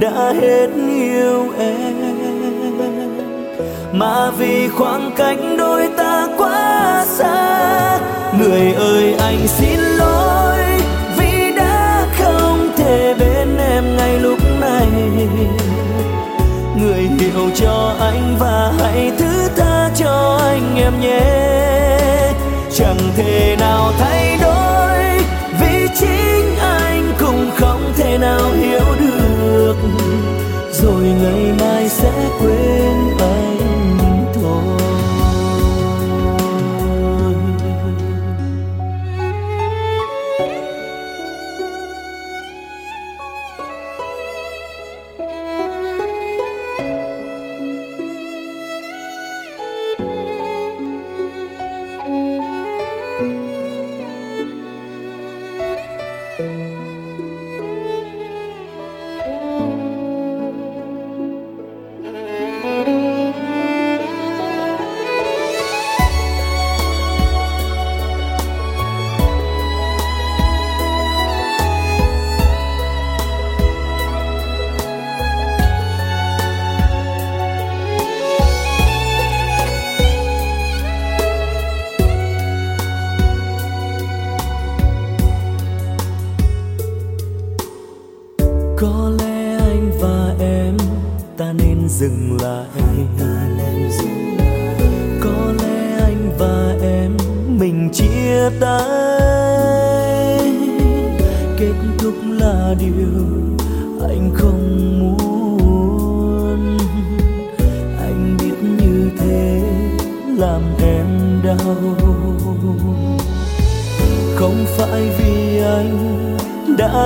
[0.00, 1.96] Đã hết yêu em.
[3.92, 7.98] Mà vì khoảng cách đôi ta quá xa,
[8.38, 10.58] người ơi anh xin lỗi
[11.18, 14.86] vì đã không thể bên em ngay lúc này.
[16.80, 21.20] Người hiểu cho anh và hãy thứ tha cho anh em nhé.
[22.72, 24.25] Chẳng thể nào thay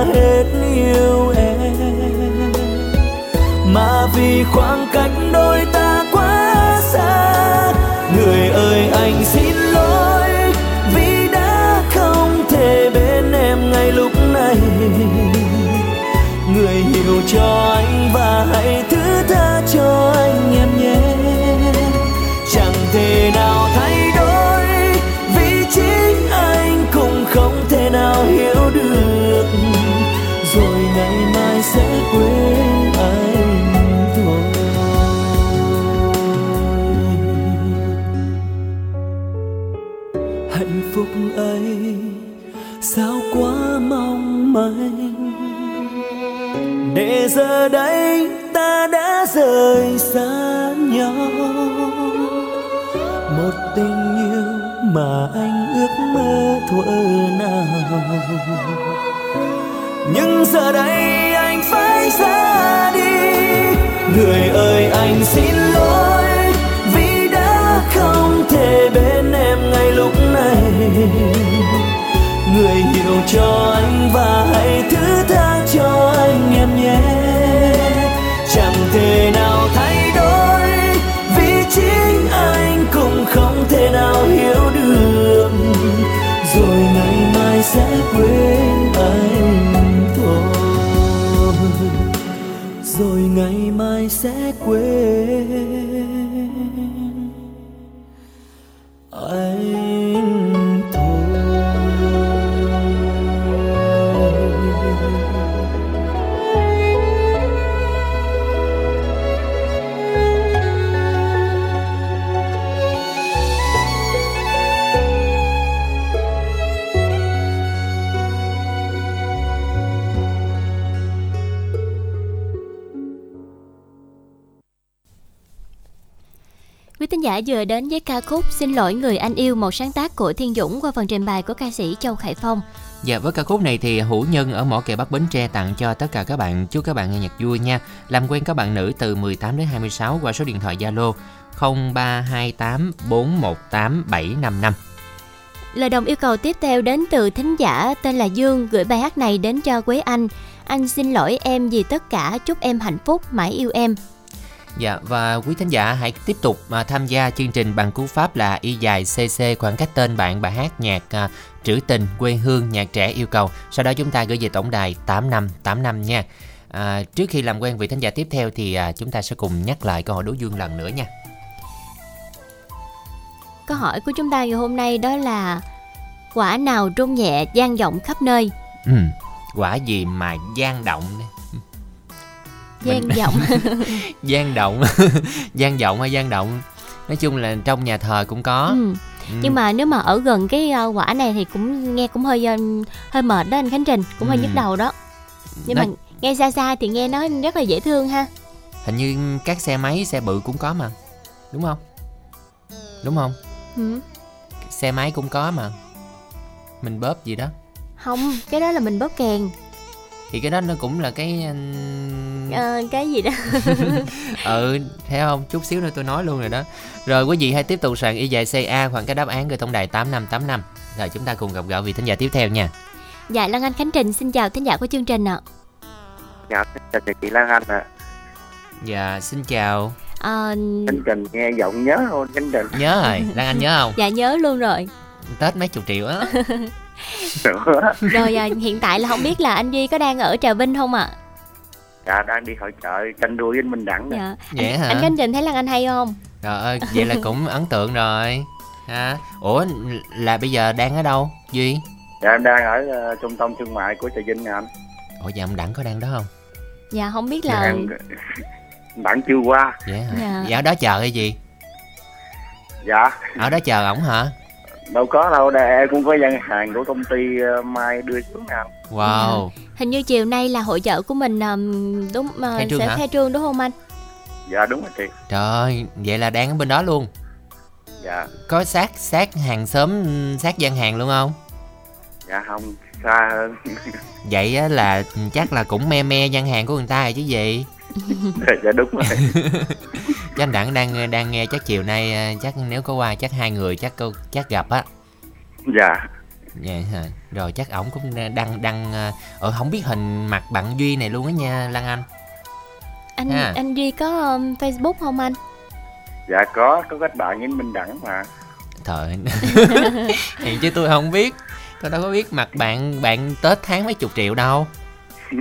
[0.05, 0.43] hết
[0.75, 2.51] yêu em.
[3.65, 5.11] Mà vì khoảng cách
[47.61, 51.13] giờ đây ta đã rời xa nhau.
[53.37, 54.43] Một tình yêu
[54.83, 56.91] mà anh ước mơ thuở
[57.39, 57.65] nào.
[60.13, 63.11] Nhưng giờ đây anh phải ra đi.
[64.15, 66.23] Người ơi, anh xin lỗi
[66.95, 70.73] vì đã không thể bên em ngay lúc này.
[72.55, 77.30] Người hiểu cho anh và hãy thứ tha cho anh em nhé
[78.93, 79.30] chẳng
[127.41, 130.33] Giả vừa đến với ca khúc Xin lỗi người anh yêu một sáng tác của
[130.33, 132.61] Thiên Dũng qua phần trình bày của ca sĩ Châu Khải Phong.
[133.03, 135.73] Dạ với ca khúc này thì Hữu Nhân ở mỏ kè Bắc Bến Tre tặng
[135.77, 136.67] cho tất cả các bạn.
[136.67, 137.79] Chúc các bạn nghe nhạc vui nha.
[138.09, 141.13] Làm quen các bạn nữ từ 18 đến 26 qua số điện thoại Zalo
[141.59, 144.73] 0328 418 755.
[145.73, 148.99] Lời đồng yêu cầu tiếp theo đến từ thính giả tên là Dương gửi bài
[148.99, 150.27] hát này đến cho Quế Anh.
[150.65, 153.95] Anh xin lỗi em vì tất cả, chúc em hạnh phúc, mãi yêu em.
[154.81, 158.07] Dạ và quý thính giả hãy tiếp tục mà tham gia chương trình bằng cú
[158.07, 161.29] pháp là y dài cc khoảng cách tên bạn bài hát nhạc à,
[161.63, 163.49] trữ tình quê hương nhạc trẻ yêu cầu.
[163.71, 166.23] Sau đó chúng ta gửi về tổng đài 8585 nha.
[166.69, 169.35] À, trước khi làm quen vị thính giả tiếp theo thì à, chúng ta sẽ
[169.35, 171.05] cùng nhắc lại câu hỏi đố dương lần nữa nha.
[173.67, 175.61] Câu hỏi của chúng ta ngày hôm nay đó là
[176.33, 178.51] quả nào rung nhẹ gian vọng khắp nơi?
[178.85, 178.93] Ừ.
[179.55, 181.40] Quả gì mà gian động đấy.
[182.83, 183.17] Gian Mình-
[184.23, 184.83] gian động
[185.53, 186.61] gian vọng hay gian động
[187.07, 188.93] nói chung là trong nhà thờ cũng có Ừ.
[189.29, 189.35] Ừ.
[189.41, 192.45] Nhưng mà nếu mà ở gần cái ờ, quả này thì cũng nghe cũng hơi
[192.45, 192.55] ờ,
[193.11, 194.43] hơi mệt đó anh Khánh Trình, cũng hơi Ừ.
[194.43, 194.91] nhức đầu đó.
[195.65, 195.89] Nhưng Nó- mà
[196.21, 198.25] nghe xa xa thì nghe nó rất là dễ thương ha.
[198.85, 200.89] hình như các xe máy xe bự cũng có mà
[201.51, 201.77] đúng không
[203.03, 203.33] đúng không
[203.77, 203.99] Ừ.
[204.69, 205.71] xe máy cũng có mà
[206.81, 207.45] mình bóp gì đó
[207.97, 209.49] Không, cái đó là mình bóp kèn.
[210.31, 211.45] Thì cái đó nó cũng là cái
[212.55, 213.31] Ờ, cái gì đó.
[214.45, 214.79] ừ
[215.09, 216.63] thấy không chút xíu nữa tôi nói luôn rồi đó
[217.05, 219.57] rồi quý vị hãy tiếp tục soạn y dài ca khoảng cái đáp án gửi
[219.57, 220.61] tổng đài 8585
[220.97, 222.69] rồi chúng ta cùng gặp gỡ vị thính giả tiếp theo nha
[223.29, 225.39] dạ Lan Anh Khánh Trình xin chào thính giả của chương trình ạ.
[226.49, 227.83] Dạ, chào chị Lan Anh ạ.
[228.85, 232.67] dạ xin chào Ờ, Anh Trình nghe giọng nhớ không anh Trình?
[232.79, 234.87] nhớ rồi lan anh nhớ không dạ nhớ luôn rồi.
[235.39, 236.21] tết mấy chục triệu á
[237.99, 240.75] Rồi à, hiện tại là không biết là anh Duy có đang ở Trà Vinh
[240.75, 241.09] không ạ?
[242.07, 244.17] dạ đang đi hội chợ tranh đua với anh Minh Đẳng nè.
[244.17, 244.35] Dạ.
[244.51, 246.15] vậy hả Anh Khánh Trình thấy Lan Anh hay không?
[246.41, 248.45] Trời ơi, vậy là cũng ấn tượng rồi
[248.87, 249.17] ha.
[249.41, 249.65] Ủa,
[250.17, 251.77] là bây giờ đang ở đâu, Duy?
[252.23, 254.65] Dạ em đang ở ờ, trung tâm thương mại của Trà Vinh nè anh.
[255.23, 256.25] Ủa, dạ ông Đẳng có đang đó không?
[256.91, 257.87] Dạ không biết Dạ, là em-
[258.95, 259.73] Đẳng chưa qua.
[259.87, 260.13] Vậy hả?
[260.19, 260.43] Dạ.
[260.47, 261.35] Dạ ở đó chờ hay gì?
[262.87, 264.25] Dạ, Ở đó chờ ổng hả?
[264.93, 268.21] Đâu có đâu, đây em cũng có gian hàng của công ty ờ, Mai đưa
[268.33, 268.55] xuống nè.
[268.55, 268.67] anh.
[268.91, 271.39] Wow, hình như chiều nay là hội chợ của mình
[272.13, 272.95] đúng uh, Khai trương sẽ hả?
[272.97, 273.71] khai trương đúng không anh?
[274.51, 275.03] Dạ đúng rồi chị.
[275.29, 277.07] trời vậy là đang ở bên đó luôn
[278.03, 280.03] Dạ, Có sát sát hàng xóm,
[280.39, 281.33] sát gian hàng luôn không?
[282.29, 282.61] dạ không,
[283.03, 283.55] xa hơn.
[284.31, 287.21] Vậy á là chắc là cũng me me gian hàng của người ta rồi chứ
[287.21, 287.65] gì
[288.63, 289.03] dạ đúng rồi.
[290.35, 293.31] Chứ anh Đẳng đang đang nghe chắc chiều nay à, chắc nếu có qua chắc
[293.31, 294.83] hai người chắc câu chắc gặp á
[295.79, 296.07] Dạ,
[296.61, 297.03] Dạ hả?
[297.31, 301.09] Rồi chắc ổng cũng đăng đăng ờ, ở không biết hình mặt bạn Duy này
[301.09, 302.03] luôn á nha Lan Anh.
[303.15, 303.53] anh Ha.
[303.55, 305.33] anh duy có um, facebook không anh
[306.29, 308.23] dạ có có kết bạn với minh đẳng mà
[308.83, 309.17] Thời
[310.39, 311.35] Hiện chứ tôi không biết.
[311.81, 314.67] Tôi đâu có biết mặt bạn bạn Tết tháng mấy chục triệu đâu.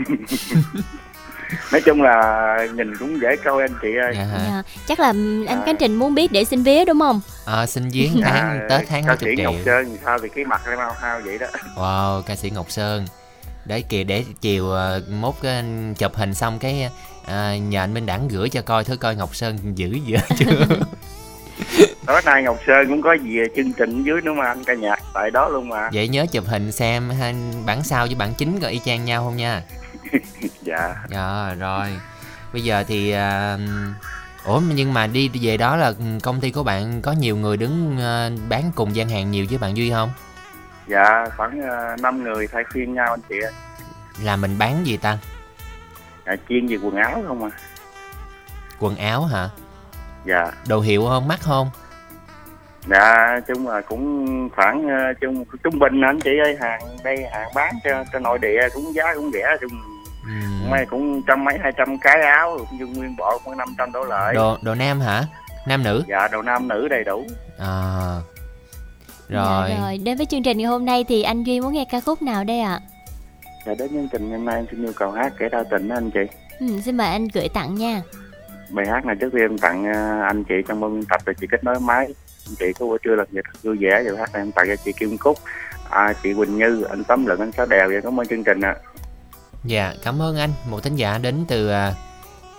[1.72, 4.26] nói chung là nhìn cũng dễ câu anh chị ơi Dạ?
[4.48, 4.62] Dạ.
[4.88, 5.62] chắc là anh À.
[5.66, 9.04] Khánh Trình muốn biết để xin vía đúng không Ờ, xin viếng tháng Tết tháng
[9.06, 9.44] ca sĩ triệu.
[9.52, 11.46] ngọc sơn thì sao thì cái mặt em hao hao vậy đó
[11.76, 13.06] Wow, ca sĩ Ngọc Sơn.
[13.64, 15.64] Đấy kìa để chiều ờ, mốt cái
[15.98, 16.90] chụp hình xong cái
[17.26, 20.66] ờ, nhờ anh Minh Đẳng gửi cho coi thử coi Ngọc Sơn giữ dở chưa.
[22.06, 24.98] tối nay ngọc sơn cũng có gì chương trình dưới nữa mà anh ca nhạc
[25.14, 27.12] tại đó luôn mà Vậy nhớ chụp hình xem
[27.66, 29.62] bản sao với bản chính có y chang nhau không nha.
[30.88, 31.96] Dạ Dạ rồi.
[32.52, 33.58] Bây giờ thì à,
[34.44, 37.96] Ủa nhưng mà đi về đó là công ty của bạn có nhiều người đứng
[37.98, 40.10] ờ, bán cùng gian hàng nhiều với bạn Duy không?
[40.86, 41.60] dạ khoảng
[41.94, 43.52] uh, 5 người thay phiên nhau anh chị ơi
[44.22, 45.18] Là mình bán gì ta?
[46.26, 47.50] dạ, chuyên về quần áo không à
[48.78, 49.48] Quần áo hả?
[50.24, 51.28] dạ Đồ hiệu không?
[51.28, 51.70] Mắc không?
[52.86, 57.48] dạ chung là cũng khoảng uh, chung trung bình anh chị ơi hàng đây hàng
[57.54, 59.70] bán cho cho nội địa cũng giá cũng rẻ chung
[60.30, 60.70] Ừm.
[60.70, 64.04] mấy cũng trăm mấy hai trăm cái áo nhưng nguyên bộ cũng năm trăm đổ
[64.04, 65.24] lại Đồ đồ nam hả?
[65.66, 66.02] Nam nữ?
[66.08, 67.26] dạ đồ nam nữ đầy đủ
[67.58, 68.16] À.
[69.28, 69.70] Rồi.
[69.70, 72.00] Dạ, rồi đến với chương trình ngày hôm nay thì anh duy muốn nghe ca
[72.00, 72.80] khúc nào đây ạ
[73.66, 75.94] dạ đến chương trình hôm nay em xin yêu cầu hát kể đau tình đó
[75.96, 76.20] anh chị
[76.60, 78.02] ừ, xin mời anh gửi tặng nha
[78.70, 81.46] bài hát này trước tiên em tặng ờ, anh chị trong biên tập rồi chị
[81.50, 82.06] kết nối máy
[82.48, 84.66] anh chị có buổi trưa làm việc thật vui vẻ rồi hát này em tặng
[84.68, 85.38] cho chị Kim Cúc
[85.90, 88.60] à, chị Quỳnh Như anh Tấm Lượng anh Sáu Đèo và cảm ơn chương trình
[88.60, 88.74] ạ
[89.64, 91.94] Dạ, cảm ơn anh, một thính giả đến từ à,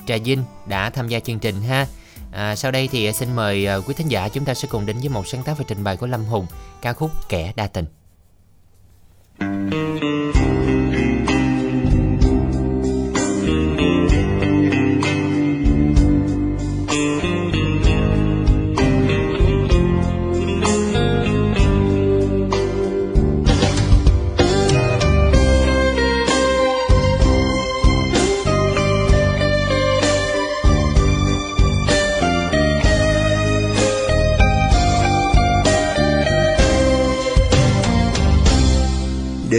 [0.06, 1.88] Trà Vinh đã tham gia chương trình ha.
[2.32, 4.97] À, sau đây thì xin mời à, quý thính giả chúng ta sẽ cùng đến
[4.99, 6.45] với một sáng tác và trình bày của Lâm Hùng,
[6.82, 7.86] ca khúc Kẻ đa tình.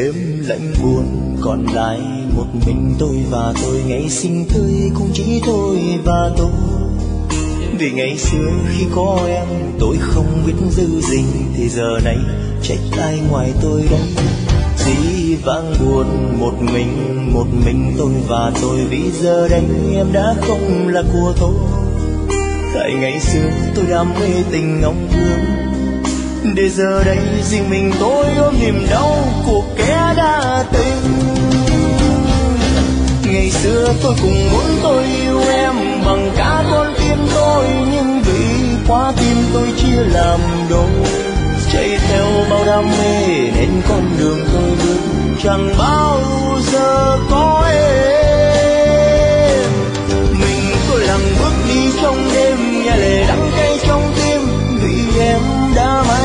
[0.03, 2.01] Đêm lạnh buồn, còn lại
[2.37, 3.83] một mình tôi và tôi.
[3.87, 6.51] Ngày sinh tươi cũng chỉ tôi và tôi.
[7.79, 9.47] Vì ngày xưa khi có em,
[9.79, 11.25] tôi không biết giữ gì
[11.57, 12.19] thì giờ này
[12.63, 14.01] trách ai ngoài tôi đây
[14.77, 16.07] dĩ vãng buồn
[16.41, 18.85] một mình một mình tôi và tôi.
[18.91, 21.55] Vì giờ đây em đã không là của tôi.
[22.75, 25.52] Tại ngày xưa tôi đam mê tình ngóng thương
[26.55, 29.17] để giờ đây riêng mình tôi ôm niềm đau
[29.47, 31.23] của kẻ đã tình
[33.33, 35.75] ngày xưa tôi cũng muốn tôi yêu em
[36.07, 40.41] bằng cả con tim tôi, nhưng vì quá tim tôi chia làm
[40.71, 40.91] đôi.
[41.73, 43.27] Chạy theo bao đam mê
[43.57, 45.01] nên con đường tôi bước,
[45.43, 46.21] chẳng bao
[46.73, 48.72] giờ có em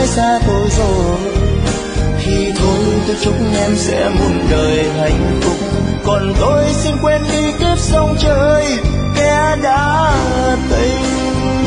[0.07, 1.17] xa tôi rồi.
[2.23, 5.57] Thì thôi, tôi chúc em sẽ muôn đời hạnh phúc.
[6.03, 8.65] Còn tôi xin quên đi kiếp sông trời,
[9.15, 10.13] kẻ đã
[10.69, 11.66] tình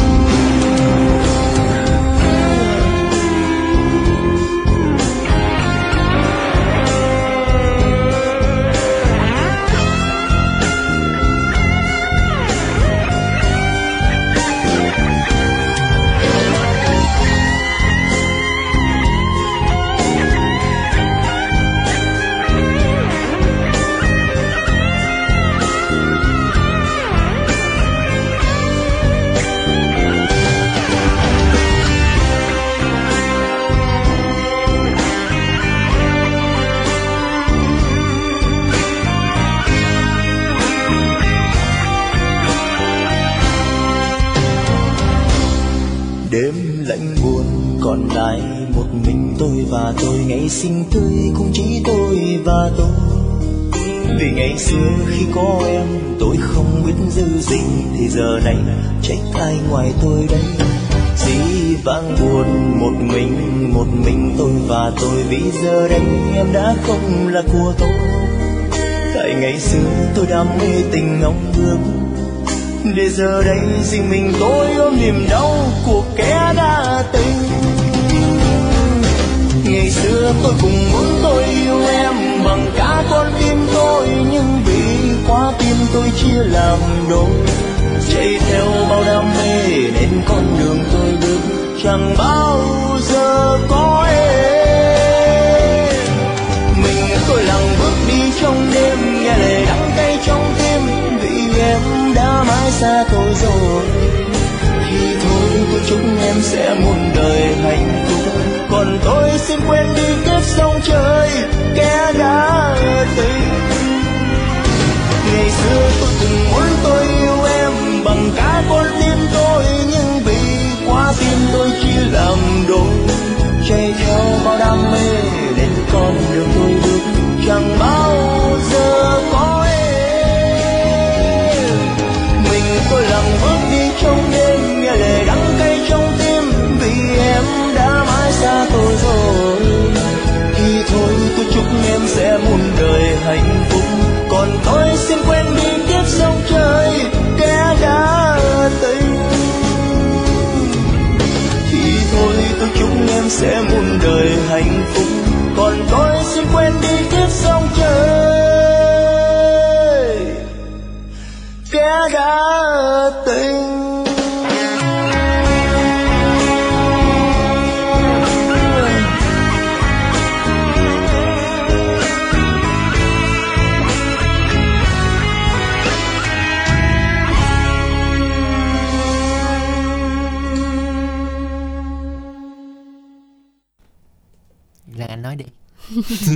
[46.91, 47.45] lạnh buồn,
[47.81, 48.41] còn lại
[48.75, 50.19] một mình tôi và tôi.
[50.27, 52.91] Ngày sinh tươi cũng chỉ tôi và tôi.
[54.19, 55.87] Vì ngày xưa khi có em,
[56.21, 57.61] tôi không biết giữ gì
[57.99, 58.57] thì giờ này
[59.03, 60.43] trách ai ngoài tôi đây?
[61.17, 65.23] Dĩ vãng buồn, một mình một mình tôi và tôi.
[65.29, 66.03] Vì giờ đây
[66.35, 67.89] em đã không là của tôi.
[69.15, 72.00] Tại ngày xưa tôi đam mê tình ngóng ước
[72.85, 75.57] để giờ đây riêng mình tôi ôm niềm đau
[75.87, 77.61] của kẻ đã tình
[79.65, 82.15] ngày xưa tôi cùng muốn tôi yêu em
[82.45, 86.79] bằng cả con tim tôi, nhưng vì quá tim tôi chia làm
[87.11, 87.31] đôi.
[88.15, 91.41] Chạy theo bao đam mê nên con đường tôi bước,
[91.83, 92.61] chẳng bao
[93.01, 95.95] giờ có em.
[96.83, 99.10] Mình tôi lặng bước đi trong đêm
[102.15, 103.83] đã mãi xa tôi rồi.
[104.91, 108.33] Thì thôi tôi chúc em sẽ muôn đời hạnh phúc.
[108.71, 111.31] Còn tôi xin quên đi kiếp sông trời,
[111.75, 112.77] kẻ đã
[113.17, 113.43] tình.
[115.33, 117.73] Ngày xưa tôi từng muốn tôi yêu em
[118.05, 120.39] bằng cả con tim tôi, nhưng vì
[120.87, 122.39] quá tim tôi chia làm
[122.69, 123.17] đôi
[123.69, 125.15] chạy theo bao đam mê
[125.57, 127.01] đến con đường tôi được
[127.47, 128.17] chẳng bao
[128.73, 129.60] giờ có.
[145.11, 146.91] Xin quên đi kiếp sông trời,
[147.39, 148.39] kẻ đã
[148.81, 149.17] tình
[151.71, 151.79] thì
[152.13, 155.07] thôi, tôi chúc em sẽ muôn đời hạnh phúc.
[155.57, 158.97] Còn tôi xin quên đi kiếp sông trời,
[161.71, 162.41] kẻ đã
[163.27, 163.70] tình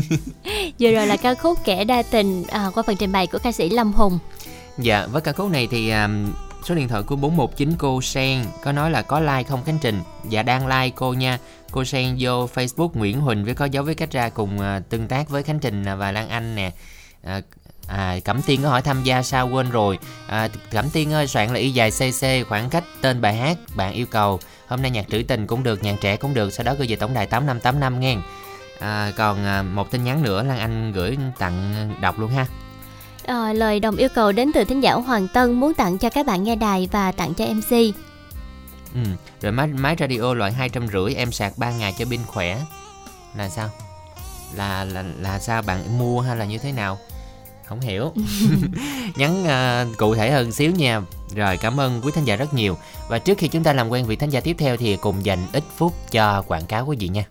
[0.81, 3.53] Vừa rồi là ca khúc Kẻ đa tình à, qua phần trình bày của ca
[3.53, 4.19] sĩ Lâm Hùng.
[4.79, 6.33] Dạ với ca khúc này thì um,
[6.65, 10.01] số điện thoại của 419 cô Sen có nói là có like không Khánh Trình?
[10.29, 11.39] Dạ đang like cô nha.
[11.71, 15.09] Cô Sen vô Facebook Nguyễn Huỳnh với có dấu với cách ra cùng uh, tương
[15.09, 16.73] tác với Khánh Trình à, và Lan Anh nè.
[17.23, 17.41] À,
[17.89, 19.99] À, Cẩm Tiên có hỏi tham gia sao quên rồi.
[20.27, 23.93] À, Cẩm Tiên ơi soạn là y dài cc khoảng cách tên bài hát bạn
[23.93, 24.41] yêu cầu.
[24.67, 26.97] Hôm nay nhạc trữ tình cũng được nhạc trẻ cũng được sau đó gửi về
[26.97, 28.17] tổng đài 8585 nghe
[28.79, 32.47] à, còn à, một tin nhắn nữa Lan Anh gửi tặng đọc luôn ha
[33.27, 36.27] À, lời đồng yêu cầu đến từ thính giả Hoàng Tân muốn tặng cho các
[36.27, 37.71] bạn nghe đài và tặng cho MC.
[38.95, 39.01] Ừ.
[39.41, 42.63] Rồi máy, máy radio loại hai trăm rưỡi em sạc 3 ngày cho pin khỏe
[43.37, 43.71] là sao?
[44.55, 46.99] Là là là sao bạn mua hay là như thế nào?
[47.65, 48.13] Không hiểu.
[49.17, 51.01] Nhắn uh, cụ thể hơn xíu nha.
[51.35, 52.79] Rồi cảm ơn quý thính giả rất nhiều.
[53.09, 55.47] Và trước khi chúng ta làm quen vị thính giả tiếp theo thì cùng dành
[55.53, 57.25] ít phút cho quảng cáo quý vị nha.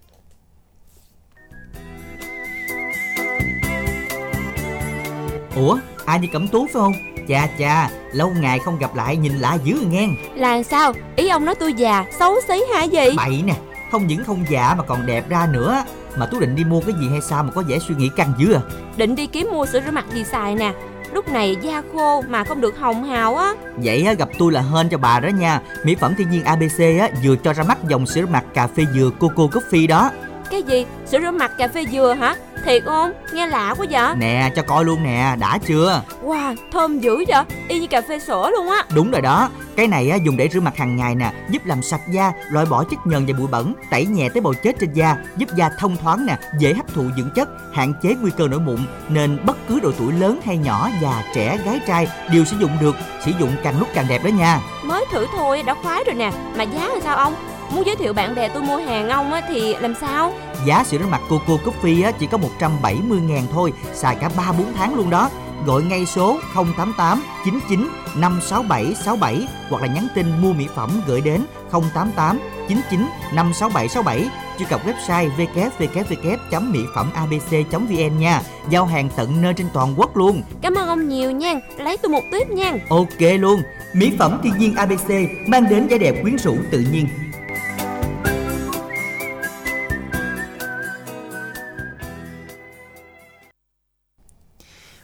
[5.56, 6.93] Ủa ai đi cẩm tú phải không?
[7.28, 10.08] Chà chà lâu ngày không gặp lại nhìn lạ dữ nghe.
[10.36, 10.93] Là sao?
[11.16, 13.16] Ý ông nói tôi già, xấu xí hả gì?
[13.18, 13.54] Bậy nè
[13.91, 15.84] Không những không già mà còn đẹp ra nữa.
[16.18, 18.34] Mà Tú định đi mua cái gì hay sao mà có vẻ suy nghĩ căng
[18.38, 18.62] dữ à?
[18.97, 20.74] Định đi kiếm mua sữa rửa mặt gì xài nè.
[21.14, 23.54] Lúc này da khô mà không được hồng hào á.
[23.78, 25.62] Vậy á, gặp tôi là hên cho bà đó nha.
[25.84, 28.68] Mỹ phẩm thiên nhiên ABC á, vừa cho ra mắt dòng sữa rửa mặt cà
[28.68, 30.12] phê dừa Coco Coffee đó
[30.54, 30.86] Cái gì?
[31.06, 32.36] Sữa rửa mặt cà phê dừa hả?
[32.66, 33.12] Thiệt không?
[33.34, 37.43] Nghe lạ quá vậy Nè cho coi luôn nè đã chưa Wow, thơm dữ vậy
[37.68, 40.49] Y như cà phê sữa luôn á Đúng rồi đó Cái này á, dùng để
[40.54, 43.47] rửa mặt hàng ngày nè Giúp làm sạch da, loại bỏ chất nhờn và bụi
[43.47, 46.93] bẩn Tẩy nhẹ tế bào chết trên da Giúp da thông thoáng nè, dễ hấp
[46.93, 48.80] thụ dưỡng chất Hạn chế nguy cơ nổi mụn
[49.10, 52.72] Nên bất cứ độ tuổi lớn hay nhỏ, già, trẻ, gái trai Đều sử dụng
[52.82, 52.95] được
[53.26, 56.32] Sử dụng càng lúc càng đẹp đó nha Mới thử thôi đã khoái rồi nè
[56.58, 57.34] Mà giá là sao ông?
[57.74, 60.34] Muốn giới thiệu bạn bè tôi mua hàng ông á thì làm sao?
[60.66, 64.54] Giá sữa rửa mặt Coco Coffee á, chỉ có 170 ngàn thôi Xài cả 3-4
[64.76, 65.30] tháng luôn đó.
[65.66, 71.22] Gọi ngay số 088 99 567 67 Hoặc là nhắn tin mua mỹ phẩm gửi
[71.22, 73.00] đến 088 99
[73.34, 78.42] 567 67 Truy cập website www.mỹ phẩm abc.vn nha.
[78.70, 80.42] Giao hàng tận nơi trên toàn quốc luôn.
[80.62, 81.54] Cảm ơn ông nhiều nha.
[81.78, 82.74] Lấy tôi một tiếp nha.
[82.90, 83.62] Ok luôn.
[83.94, 85.10] Mỹ phẩm thiên nhiên ABC
[85.48, 87.08] mang đến vẻ đẹp quyến rũ tự nhiên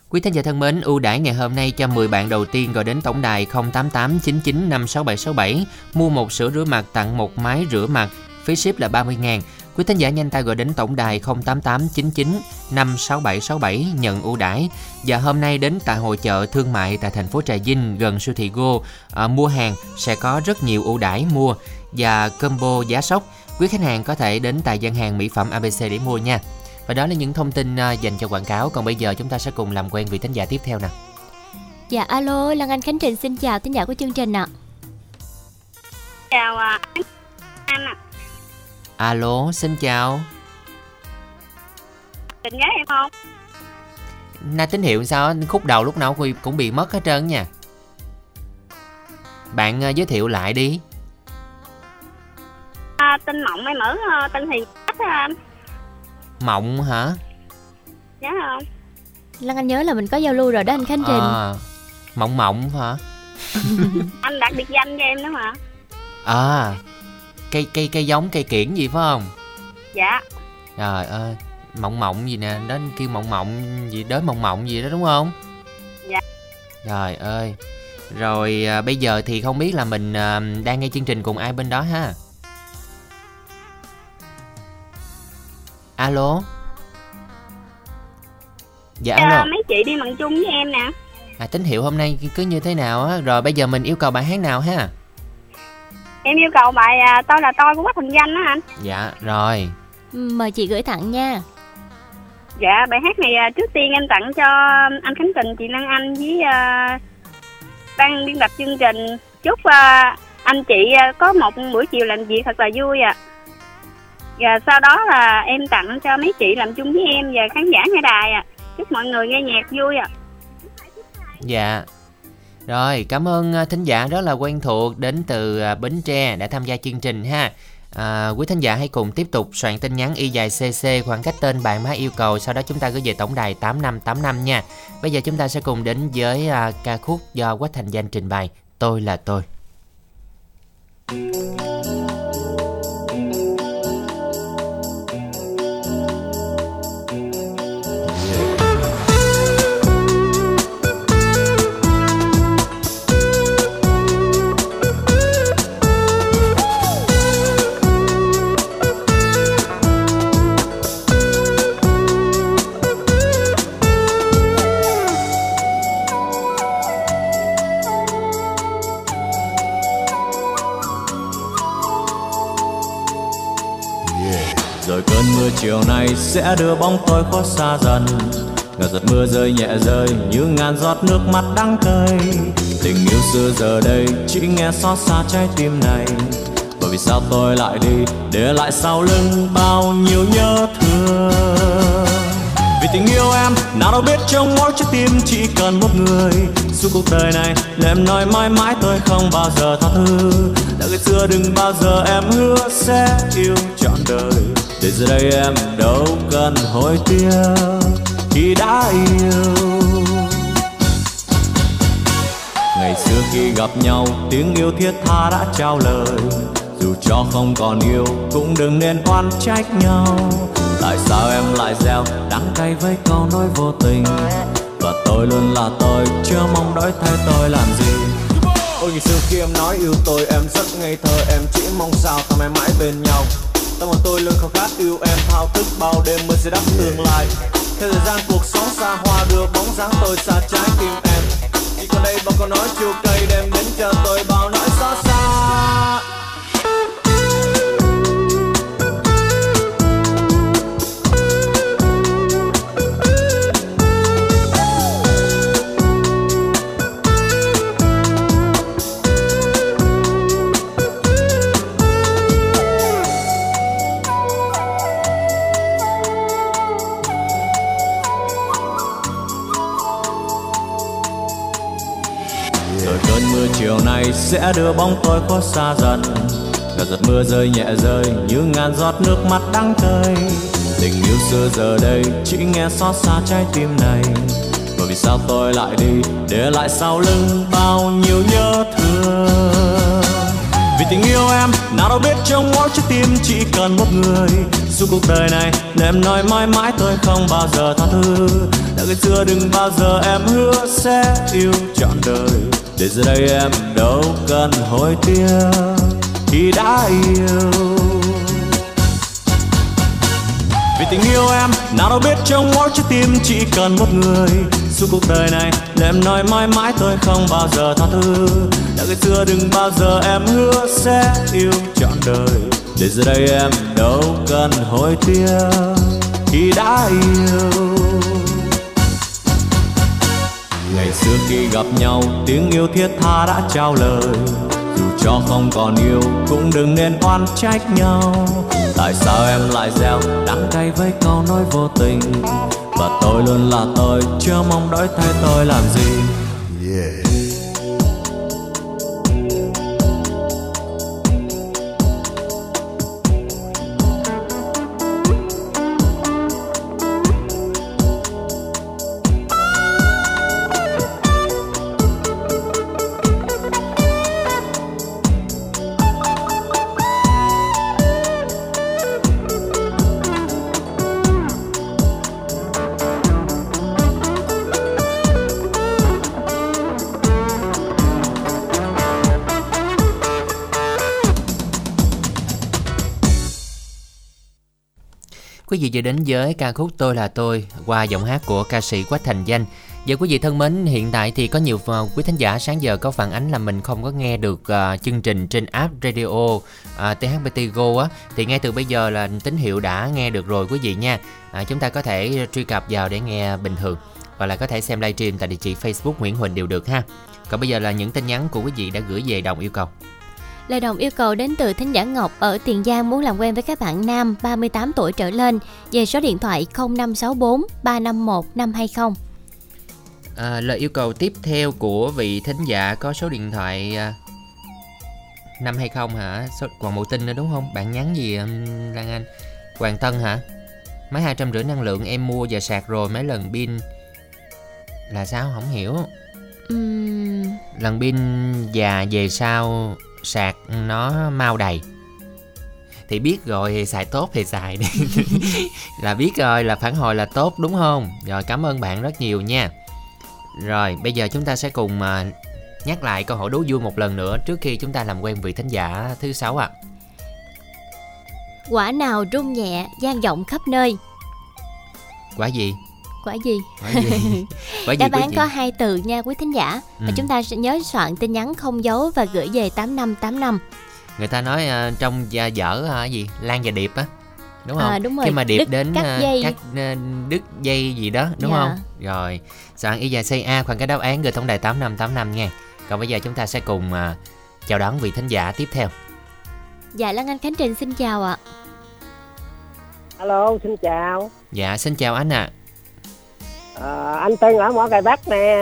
[0.10, 2.74] Quý thính giả thân mến, ưu đãi ngày hôm nay cho 10 bạn đầu tiên
[2.74, 8.10] gọi đến tổng đài 0889956767 mua một sữa rửa mặt tặng một máy rửa mặt,
[8.44, 9.42] phí ship là 30.000.
[9.76, 12.28] Quý thính giả nhanh tay gọi đến tổng đài 088 99
[12.72, 14.70] 56767 nhận ưu đãi.
[15.04, 18.20] Và hôm nay đến tại hội chợ thương mại tại thành phố Trà Vinh gần
[18.20, 18.80] siêu thị Go
[19.14, 21.56] à, mua hàng sẽ có rất nhiều ưu đãi mua
[21.92, 23.24] và combo giá sốc.
[23.60, 26.40] Quý khách hàng có thể đến tại gian hàng mỹ phẩm ABC để mua nha.
[26.90, 28.70] Và đó là những thông tin à, dành cho quảng cáo.
[28.70, 30.88] Còn bây giờ chúng ta sẽ cùng làm quen vị thính giả tiếp theo nè.
[31.90, 34.48] Dạ alo, Lan Anh Khánh Trình xin chào thính giả của chương trình ạ.
[36.30, 36.80] chào à,
[37.66, 37.96] anh ạ
[38.98, 40.20] Alo, xin chào.
[42.44, 43.12] Tình nhớ em không?
[44.42, 47.46] Na tín hiệu sao khúc đầu lúc nào cũng- bị mất hết trơn nha
[49.54, 50.80] Bạn ờ, giới thiệu lại đi
[52.98, 54.64] À, tên Mộng em ở ờ, Tân Hiền
[55.00, 55.34] á anh.
[56.42, 57.14] Mộng hả
[58.22, 58.64] Nhớ không?
[59.40, 61.20] Lan Anh nhớ là mình có giao lưu rồi đó anh Khánh Trình.
[61.20, 61.54] à,
[62.16, 62.96] Mộng mộng hả
[64.22, 65.54] Anh đặt biệt danh cho em đó mà.
[66.26, 66.76] À
[67.52, 69.24] Cây cây cây giống cây kiển gì phải không
[69.94, 70.22] Dạ.
[70.78, 71.36] Trời ơi
[71.80, 75.04] Mộng mộng gì nè Đến kêu mộng mộng gì Đến mộng mộng gì đó đúng
[75.04, 75.32] không
[76.10, 76.20] Dạ.
[76.86, 77.56] Trời ơi
[78.18, 81.38] Rồi à, bây giờ thì không biết là mình à, đang nghe chương trình cùng
[81.38, 82.14] ai bên đó ha
[86.00, 86.42] Alo
[89.02, 90.92] Dạ alo mấy chị đi bằng chung với em nè.
[91.40, 93.96] à, Tín hiệu hôm nay cứ như thế nào á Rồi bây giờ mình yêu
[93.96, 94.88] cầu bài hát nào ha
[96.24, 98.60] Em yêu cầu bài à, Tôi là tôi của Quách Thành Danh á anh.
[98.82, 99.70] Dạ rồi
[100.14, 101.42] Mời chị gửi tặng nha.
[102.60, 104.44] Dạ, bài hát này à, trước tiên em tặng cho
[105.04, 107.00] anh Khánh Trình, chị Lan Anh với à,
[107.98, 108.98] ban biên tập chương trình.
[109.44, 113.16] Chúc à, anh chị à, có một buổi chiều làm việc thật là vui ạ.
[114.40, 117.66] Và sau đó là em tặng cho mấy chị làm chung với em và khán
[117.72, 118.46] giả nghe đài ạ.
[118.78, 120.08] Chúc mọi người nghe nhạc vui ạ.
[121.42, 121.84] Dạ
[122.68, 126.36] Rồi cảm ơn à, thính giả rất là quen thuộc Đến từ à, Bến Tre
[126.36, 127.52] đã tham gia chương trình ha
[127.96, 131.24] à, Quý thính giả hãy cùng tiếp tục soạn tin nhắn y dài CC khoảng
[131.24, 134.44] cách tên bạn má yêu cầu Sau đó chúng ta gửi về tổng đài 8585
[134.46, 134.64] nha
[135.02, 138.08] Bây giờ chúng ta sẽ cùng đến với à, ca khúc do Quách Thành Danh
[138.08, 139.42] trình bày Tôi là tôi
[174.90, 178.06] rồi cơn mưa chiều nay sẽ đưa bóng tôi khuất xa dần.
[178.78, 182.20] Ngờ giọt mưa rơi nhẹ rơi như ngàn giọt nước mắt đắng cay
[182.84, 186.06] tình yêu xưa giờ đây chỉ nghe xót xa trái tim này.
[186.82, 192.09] Bởi vì sao tôi lại đi, để lại sau lưng bao nhiêu nhớ thương?
[192.82, 196.32] Vì tình yêu em, nào đâu biết trong mỗi trái tim chỉ cần một người.
[196.74, 200.32] Suốt cuộc đời này là em nói mãi mãi tôi không bao giờ tha thứ.
[200.80, 204.44] Đã ngày xưa đừng bao giờ em hứa sẽ yêu trọn đời.
[204.82, 207.30] Để giờ đây em đâu cần hối tiếc,
[208.32, 209.54] khi đã yêu.
[212.78, 216.18] Ngày xưa khi gặp nhau, tiếng yêu thiết tha đã trao lời.
[216.80, 220.18] Dù cho không còn yêu, cũng đừng nên oan trách nhau
[220.90, 224.04] tại sao em lại gieo đắng cay với câu nói vô tình?
[224.80, 227.94] Và tôi luôn là tôi, chưa mong đổi thay tôi làm gì.
[228.82, 231.18] Ôi, ngày xưa khi em nói yêu tôi, em rất ngây thơ.
[231.30, 233.24] Em chỉ mong sao ta mãi mãi bên nhau.
[233.80, 236.64] Tâm hồn tôi luôn khao khát yêu em, Thao thức bao đêm mới sẽ đắp
[236.78, 237.26] tương lai.
[237.80, 241.24] Theo thời gian cuộc sống xa hoa đưa bóng dáng tôi xa trái tim em.
[241.80, 244.98] Chỉ còn đây bao câu nói chua cay đem đến cho tôi bao nỗi xót
[245.04, 245.20] xa.
[274.04, 276.02] Chiều sẽ đưa bóng tôi khuất xa dần.
[276.78, 280.16] Ngàn giọt mưa rơi nhẹ rơi như ngàn giọt nước mắt đắng cay
[280.82, 284.02] tình yêu xưa giờ đây chỉ nghe xót xa trái tim này.
[284.78, 289.28] Bởi vì sao tôi lại đi để lại sau lưng bao nhiêu nhớ thương?
[290.80, 294.30] Vì tình yêu em, nào đâu biết trong mỗi trái tim chỉ cần một người
[294.80, 298.28] suốt cuộc đời này, để em nói mãi mãi tôi không bao giờ tha thứ.
[298.78, 302.40] Đã ngày xưa đừng bao giờ em hứa sẽ yêu trọn đời.
[302.80, 305.28] Để giờ đây em đâu cần hối tiếc,
[306.28, 307.52] khi đã yêu.
[310.80, 314.30] Vì tình yêu em, nào đâu biết trong mỗi trái tim chỉ cần một người.
[314.72, 318.28] Suốt cuộc đời này, để em nói mãi mãi tôi không bao giờ tha thứ.
[318.78, 322.40] Đã ngày xưa đừng bao giờ em hứa sẽ yêu trọn đời
[322.82, 325.28] để giờ đây em đâu cần hối tiếc
[326.28, 327.50] khi đã yêu.
[330.76, 334.04] Ngày xưa khi gặp nhau, tiếng yêu thiết tha đã trao lời.
[334.78, 338.28] Dù cho không còn yêu, cũng đừng nên oan trách nhau.
[338.78, 342.00] Tại sao em lại gieo đắng cay với câu nói vô tình?
[342.78, 345.92] Và tôi luôn là tôi, chưa mong đổi thay tôi làm gì.
[346.72, 347.29] Yeah.
[385.70, 388.84] Vị vừa đến với ca khúc Tôi là tôi qua giọng hát của ca sĩ
[388.84, 389.46] Quách Thành Danh.
[389.88, 392.62] Và quý vị thân mến, hiện tại thì có nhiều à, quý thính giả sáng
[392.62, 395.74] giờ có phản ánh là mình không có nghe được uh, chương trình trên app
[395.84, 396.06] radio
[396.78, 400.10] à, uh, THBT Go á thì ngay từ bây giờ là tín hiệu đã nghe
[400.10, 401.00] được rồi quý vị nha.
[401.42, 403.78] Uh, chúng ta có thể truy cập vào để nghe bình thường
[404.18, 406.84] hoặc là có thể xem livestream tại địa chỉ Facebook Nguyễn Huỳnh đều được ha.
[407.30, 409.50] Còn bây giờ là những tin nhắn của quý vị đã gửi về đồng yêu
[409.50, 409.68] cầu.
[410.50, 413.34] Lời đồng yêu cầu đến từ thính giả Ngọc ở Tiền Giang muốn làm quen
[413.34, 415.40] với các bạn nam 38 tuổi trở lên
[415.72, 418.96] về số điện thoại 0564 351 520.
[420.16, 423.94] À, lời yêu cầu tiếp theo của vị thính giả có số điện thoại à,
[425.42, 426.28] 520 hả?
[426.42, 427.54] Số, còn một tin nữa đúng không?
[427.54, 429.06] Bạn nhắn gì um, Lan Anh?
[429.58, 430.20] Hoàng Tân hả?
[430.92, 433.58] Máy hai trăm rưỡi năng lượng em mua và sạc rồi mấy lần pin
[434.92, 435.76] là sao không hiểu
[436.54, 437.24] Uhm,
[437.60, 437.98] lần pin
[438.52, 440.36] già về sau sạc
[440.68, 441.62] nó mau đầy.
[442.90, 444.66] Thì biết rồi thì xài tốt thì xài đi.
[445.84, 447.90] Là biết rồi là phản hồi là tốt đúng không?
[448.06, 449.50] Rồi cảm ơn bạn rất nhiều nha.
[450.44, 452.06] Rồi bây giờ chúng ta sẽ cùng à,
[452.66, 455.22] nhắc lại câu hỏi đố vui một lần nữa trước khi chúng ta làm quen
[455.22, 456.50] vị thính giả thứ sáu ạ.
[458.50, 460.78] Quả nào rung nhẹ, gian vọng khắp nơi?
[462.20, 462.56] quả gì
[463.10, 463.38] Quả gì?
[463.62, 463.90] quả gì
[464.68, 466.62] quả gì Đáp án có hai từ nha quý thính giả.
[466.80, 466.94] Và Ừ.
[466.98, 470.40] chúng ta sẽ nhớ soạn tin nhắn không dấu và gửi về 8585.
[470.98, 473.86] người ta nói à, trong gia dở à, gì lan và điệp á
[474.46, 475.06] đúng không À, đúng rồi.
[475.06, 476.24] khi mà điệp Đứt đến cắt à, dây.
[476.24, 476.76] cắt à,
[477.10, 478.38] đứt dây gì đó đúng Dạ.
[478.40, 479.20] không rồi
[479.56, 481.94] soạn y dài xây a khoảng cái đáp án gửi tổng đài tám năm tám
[481.96, 482.32] năm nha
[482.70, 483.96] còn bây giờ chúng ta sẽ cùng à,
[484.48, 485.70] chào đón vị thính giả tiếp theo
[486.76, 488.18] Dạ Lan Anh Khánh Trình xin chào ạ.
[489.98, 491.12] Alo, xin chào.
[491.32, 492.30] dạ xin chào anh ạ
[493.60, 495.36] Ờ, anh Tân ở mỏ cày Bắc nè,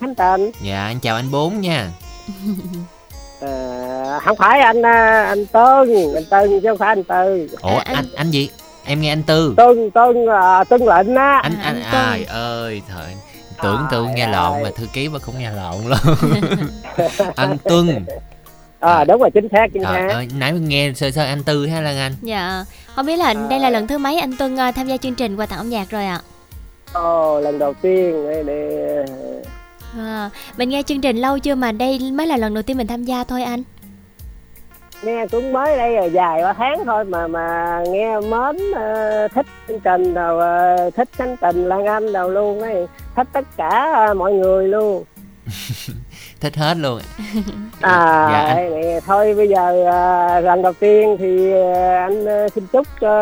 [0.00, 0.50] Khánh Tình.
[0.62, 1.88] dạ anh chào anh bốn nha
[3.40, 7.48] Ờ, không phải anh à, anh Tân, anh Tân chứ không phải anh Tư.
[7.62, 8.50] ủa anh anh gì
[8.84, 11.40] em nghe anh tư Tân Tân à, Tân lệnh á.
[11.42, 13.14] anh anh ai ơi thời
[13.62, 16.16] tưởng tôi nghe lộn mà thư ký mà cũng nghe lộn luôn
[17.36, 18.04] anh tuân
[18.80, 20.08] À, đúng rồi chính xác chính xác.
[20.12, 22.64] ơi nãy mình nghe sơ sơ anh tư ha lan anh Dạ.
[22.94, 25.36] Không biết là đây là lần thứ mấy anh Tuân ờ, tham gia chương trình
[25.36, 26.20] qua tặng âm nhạc rồi ạ?
[26.94, 29.04] Ồ, lần đầu tiên đây, đây,
[29.98, 32.86] À, mình nghe chương trình lâu chưa mà đây mới là lần đầu tiên mình
[32.86, 33.62] tham gia thôi anh.
[35.02, 39.46] nghe cũng mới đây rồi dài ba tháng thôi mà mà nghe mến ờ, thích
[39.68, 40.40] chương trình rồi
[40.78, 42.86] ờ, thích Khánh Tình Lan Anh đâu luôn ấy.
[43.16, 45.04] Thích tất cả ờ, mọi người luôn.
[46.40, 47.00] Thích hết luôn.
[47.80, 52.26] À, Dạ, anh- đây này, thôi bây giờ à, lần đầu tiên thì à, anh
[52.28, 53.20] à, xin chúc cho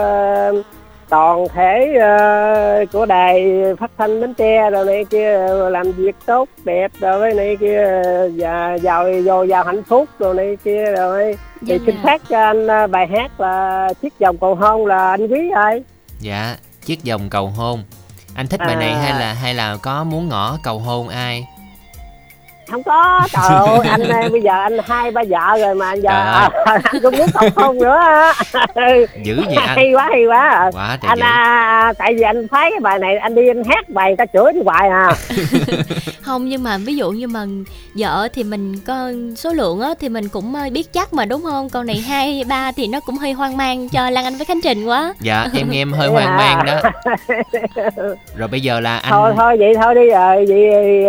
[1.12, 6.16] toàn thể à, của đài phát thanh Bến Tre rồi này kia à, làm việc
[6.26, 8.02] tốt đẹp rồi với này kia à,
[8.36, 11.36] và giàu dồi dào hạnh phúc rồi này kia rồi.
[11.66, 15.10] Thì Vâng xin phát cho anh à, bài hát là chiếc vòng cầu hôn là
[15.10, 15.82] anh quý ơi.
[16.20, 17.82] Dạ chiếc vòng cầu hôn.
[18.34, 18.98] Anh thích bài này À.
[19.02, 21.44] hay là hay là có muốn ngỏ cầu hôn ai
[22.72, 26.10] không có trời ơi anh ơi, bây giờ anh hai ba vợ rồi mà giờ
[26.10, 26.48] ơi.
[26.64, 28.32] anh cũng muốn cầu hôn nữa á.
[29.24, 32.70] dữ vậy anh hay quá hay quá quá anh dữ à, tại vì anh thấy
[32.70, 35.12] cái bài này anh đi anh hát bài ta chửi anh hoài à
[36.22, 37.44] Không nhưng mà ví dụ như mà
[37.94, 41.42] vợ thì mình có số lượng á thì mình cũng ờ, biết chắc mà đúng
[41.42, 41.68] không?
[41.70, 44.60] Còn này hai ba thì nó cũng hơi hoang mang cho Lan Anh với Khánh
[44.62, 45.14] Trình quá.
[45.20, 46.12] dạ em nghe em hơi Dạ.
[46.14, 46.90] hoang mang đó
[48.36, 51.04] rồi bây giờ là anh thôi thôi vậy thôi đi rồi vậy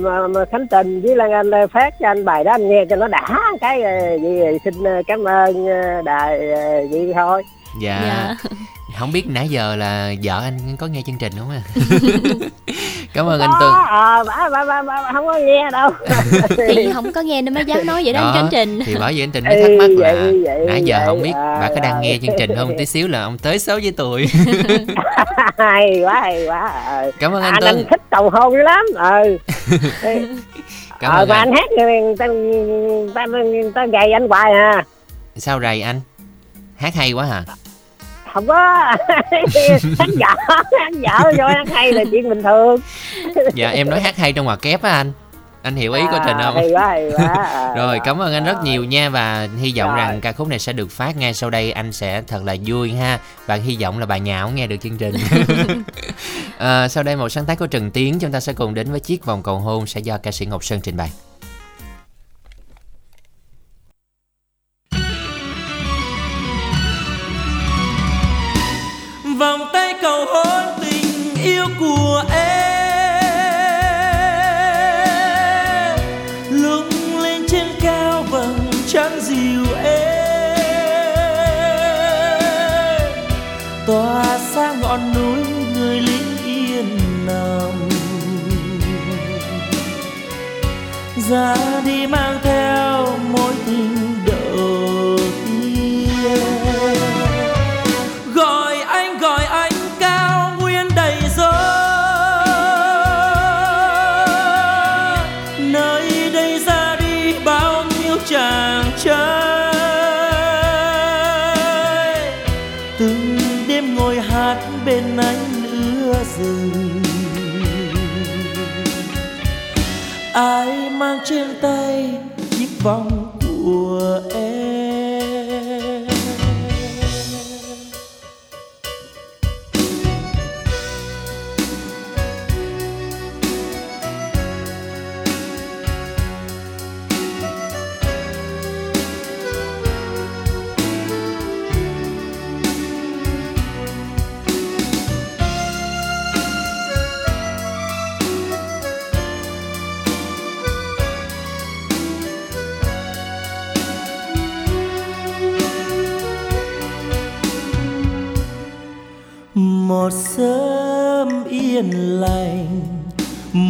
[0.00, 3.08] mà khánh tình với lan anh phát cho anh bài đó anh nghe cho nó
[3.08, 3.28] đã
[3.60, 3.90] cái ờ,
[4.22, 6.60] vậy thì xin ờ, cảm ơn ờ, đài ờ,
[6.90, 7.42] vậy thôi
[7.80, 8.36] dạ, Dạ.
[8.98, 11.62] không biết nãy giờ là vợ anh có nghe chương trình không à
[13.14, 15.90] cảm ơn anh Tuân Có, ờ, bà, bà, bà, bà, không có nghe đâu.
[16.68, 18.80] Thì không có nghe nên mới dám nói vậy đó, anh Khánh Trình.
[18.86, 21.06] thì bởi vậy anh Tình mới thắc mắc Ừ, là vậy, vậy, nãy giờ vậy,
[21.06, 22.18] không biết à, bà có đang nghe rồi.
[22.22, 22.74] chương trình không?
[22.78, 24.26] Tí xíu là ông tới xấu với tôi
[25.58, 27.10] hay quá hay quá ờ.
[27.18, 29.38] cảm ơn anh anh, Tuân anh thích cầu hôn dữ lắm ừ
[31.00, 31.48] cảm ờ, ơn mà anh.
[31.48, 32.26] anh hát người ta
[33.14, 33.38] ta ta,
[33.74, 34.84] ta gầy anh hoài à.
[35.36, 36.00] Sao rầy anh?
[36.76, 37.44] Hát hay quá hả
[38.34, 38.54] không có.
[39.98, 42.80] Hát dở hát dở rồi hát hay là chuyện bình thường.
[43.54, 45.12] Dạ em nói hát hay trong ngoặc kép á anh.
[45.62, 46.54] Anh hiểu ý của trình không?
[46.54, 47.34] hay quá hay quá.
[47.44, 49.98] À, rồi cảm ơn anh rất nhiều nha và hy vọng Rồi.
[49.98, 51.72] rằng ca khúc này sẽ được phát ngay sau đây.
[51.72, 53.18] Anh sẽ thật là vui ha.
[53.46, 55.14] Và hy vọng là bà nhạo nghe được chương trình.
[56.58, 59.00] À, sau đây một sáng tác của Trần Tiến chúng ta sẽ cùng đến với
[59.00, 61.10] chiếc vòng cầu hôn sẽ do ca sĩ Ngọc Sơn trình bày
[71.60, 72.40] yêu của em.
[76.50, 76.88] Lung
[77.22, 80.20] lên trên cao vầng trăng dịu êm
[83.86, 85.44] tỏa sáng ngọn núi
[85.74, 87.88] người lính yên nằm
[91.28, 94.19] ra đi mang theo mối tình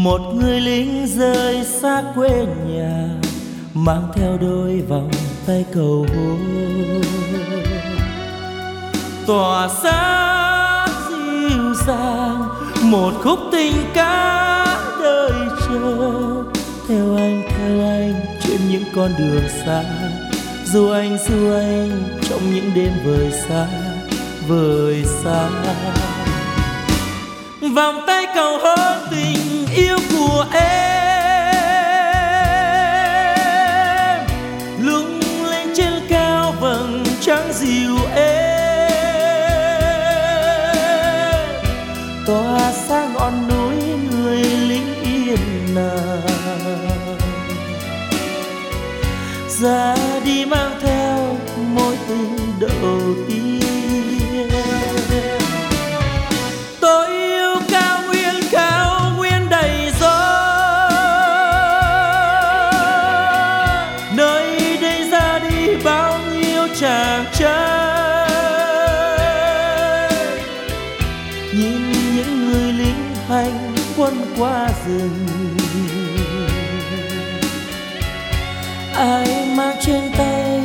[0.03, 3.09] một người lính rơi xa quê nhà,
[3.75, 5.11] mang theo đôi vòng
[5.47, 7.03] tay cầu hôn.
[9.27, 12.49] Tỏa sáng dịu dàng,
[12.83, 14.67] một khúc tình ca
[15.03, 15.33] đời
[15.69, 16.11] chờ.
[16.89, 19.85] Theo anh theo anh, trên những con đường xa.
[20.65, 23.67] Dù anh dù anh, trong những đêm vời xa
[24.49, 25.49] vời xa.
[27.75, 30.71] Vòng tay cầu hôn tình yêu của em.
[34.81, 38.51] Lung lên trên cao vầng trăng dịu êm
[42.27, 43.75] tỏa sáng ngọn núi
[44.11, 47.18] người lính yên lặng,
[49.49, 51.37] ra đi mang theo
[51.75, 52.71] mối tình đầu
[74.87, 75.26] rừng.
[78.95, 80.61] Ai mang trên tay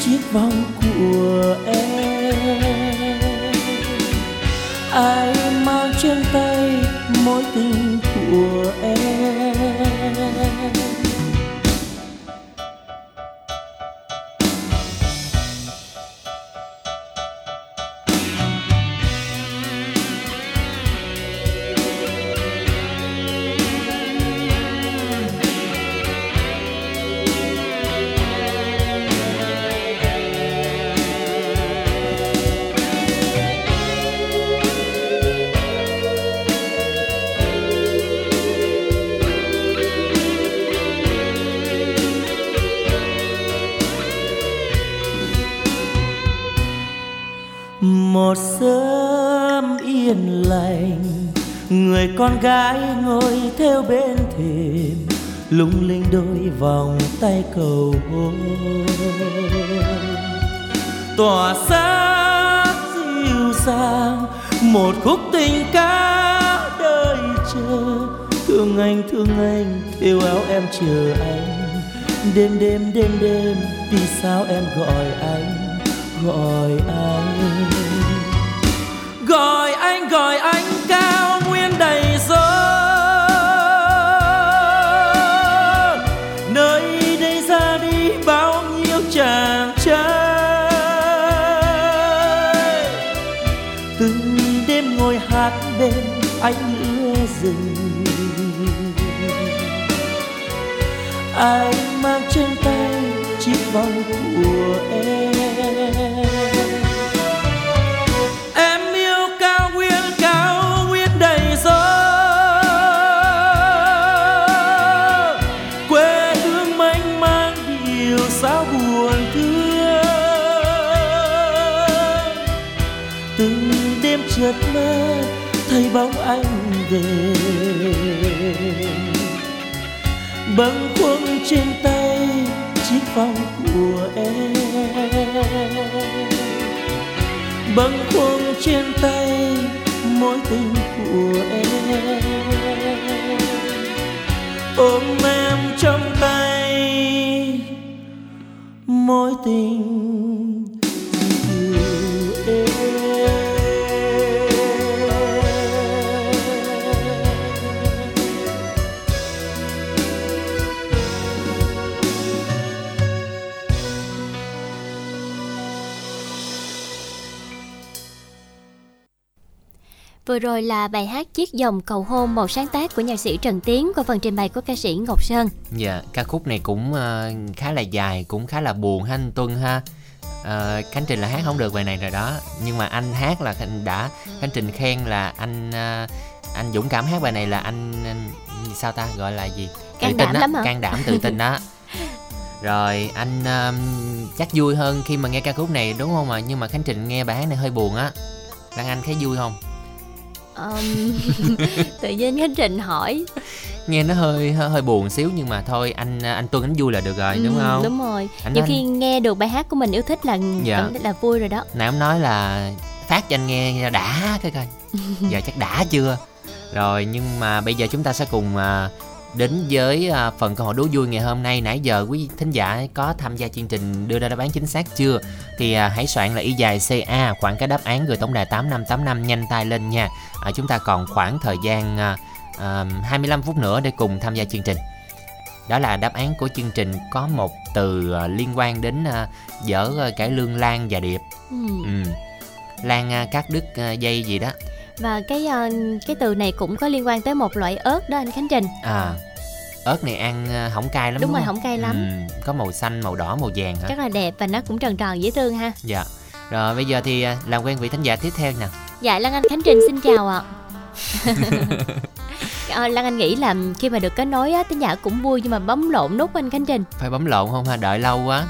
[0.00, 2.62] chiếc vòng của em?
[4.92, 5.34] Ai
[5.66, 6.70] mang trên tay
[7.24, 7.85] mối tình
[52.26, 55.06] con gái ngồi theo bên thềm,
[55.50, 58.34] lung linh đôi vòng tay cầu hôn.
[61.16, 64.26] Tỏa sáng dịu dàng,
[64.62, 66.40] một khúc tình ca
[66.78, 67.16] đời
[67.54, 67.98] chờ.
[68.46, 71.80] Thương anh thương anh, yêu áo em chờ anh.
[72.34, 73.56] Đêm đêm đêm đêm,
[73.90, 75.78] vì sao em gọi anh
[76.24, 77.70] gọi anh?
[79.26, 80.65] Gọi anh gọi anh
[101.46, 103.02] anh mang trên tay
[103.40, 104.05] chiếc vòng
[144.76, 147.60] ôm em trong tay
[148.86, 149.95] mối tình
[170.36, 173.36] Vừa rồi là bài hát Chiếc dòng cầu hôn một sáng tác của nhạc sĩ
[173.36, 175.48] Trần Tiến qua phần trình bày của ca sĩ Ngọc Sơn.
[175.76, 179.32] Dạ, ca khúc này cũng ờ, khá là dài, cũng khá là buồn ha anh
[179.34, 179.82] Tuân ha.
[180.44, 182.32] Ờ, Khánh Trình là hát không được bài này rồi đó,
[182.64, 184.10] nhưng mà anh hát là đã
[184.40, 186.06] Khánh Trình khen là anh ờ,
[186.54, 188.30] anh dũng cảm hát bài này là anh, anh
[188.74, 189.68] sao ta gọi là gì?
[190.00, 190.62] Can tự tin đảm á, lắm hả?
[190.64, 191.58] can đảm tự tin đó.
[192.62, 193.74] Rồi anh ờ,
[194.38, 196.40] chắc vui hơn khi mà nghe ca khúc này đúng không ạ?
[196.46, 198.10] Nhưng mà Khánh Trình nghe bài hát này hơi buồn á.
[198.76, 199.54] Lan Anh thấy vui không?
[200.56, 201.12] Ờm,
[202.00, 203.24] tự nhiên Khánh Trình hỏi
[203.86, 206.92] Nghe nó hơi hơi, hơi buồn xíu nhưng mà thôi anh anh Tuân anh vui
[206.92, 207.82] là được rồi đúng Ừ, không?
[207.82, 208.28] Đúng rồi.
[208.44, 210.76] Anh Nhiều nói- khi nghe được bài hát của mình yêu thích là Dạ.
[210.76, 211.64] cảm thấy là vui rồi đó.
[211.74, 212.70] nãy ông nói là
[213.08, 214.66] phát cho anh nghe đã cái coi
[215.30, 216.16] giờ chắc đã chưa
[216.74, 218.88] rồi nhưng mà bây giờ chúng ta sẽ cùng à,
[219.34, 221.60] đến với à, phần câu hỏi đố vui ngày hôm nay.
[221.60, 224.66] Nãy giờ quý thính giả có tham gia chương trình đưa ra đáp án chính
[224.66, 225.20] xác chưa?
[225.58, 228.46] Thì à, hãy soạn là y dài ca khoảng cái đáp án gửi tổng đài
[228.46, 230.08] tám năm tám năm nhanh tay lên nha.
[230.42, 232.16] À, chúng ta còn khoảng thời gian à,
[232.58, 234.76] à, 25 phút nữa để cùng tham gia chương trình.
[235.68, 239.04] Đó là đáp án của chương trình có một từ à, liên quan đến
[239.64, 241.20] dở cải lương lan và điệp.
[241.50, 241.56] Ừ.
[241.84, 242.10] Ừ.
[242.82, 243.64] Lan cắt đứt
[243.98, 244.50] dây gì đó
[244.98, 245.68] Và cái ờ,
[246.06, 248.64] cái từ này cũng có liên quan tới một loại ớt đó anh Khánh Trình.
[248.82, 249.14] À
[249.84, 251.54] ớt này ăn à, hỏng cay lắm Đúng rồi, không?
[251.54, 251.96] hổng cay lắm.
[252.28, 253.88] Ừ, Có màu xanh, màu đỏ, màu vàng hả?
[253.88, 255.72] Rất là đẹp và nó cũng tròn tròn dễ thương ha.
[255.82, 256.04] Dạ
[256.50, 258.66] Rồi bây giờ thì à, làm quen vị thánh giả tiếp theo nè
[259.00, 260.40] Dạ Lan Anh Khánh Trình xin chào ạ.
[262.74, 265.40] Ờ, Lan Anh nghĩ là khi mà được kết nối á, tính giả cũng vui
[265.42, 266.84] nhưng mà bấm lộn nút anh Khánh Trình.
[266.90, 267.76] Phải bấm lộn không ha?
[267.76, 268.44] Đợi lâu quá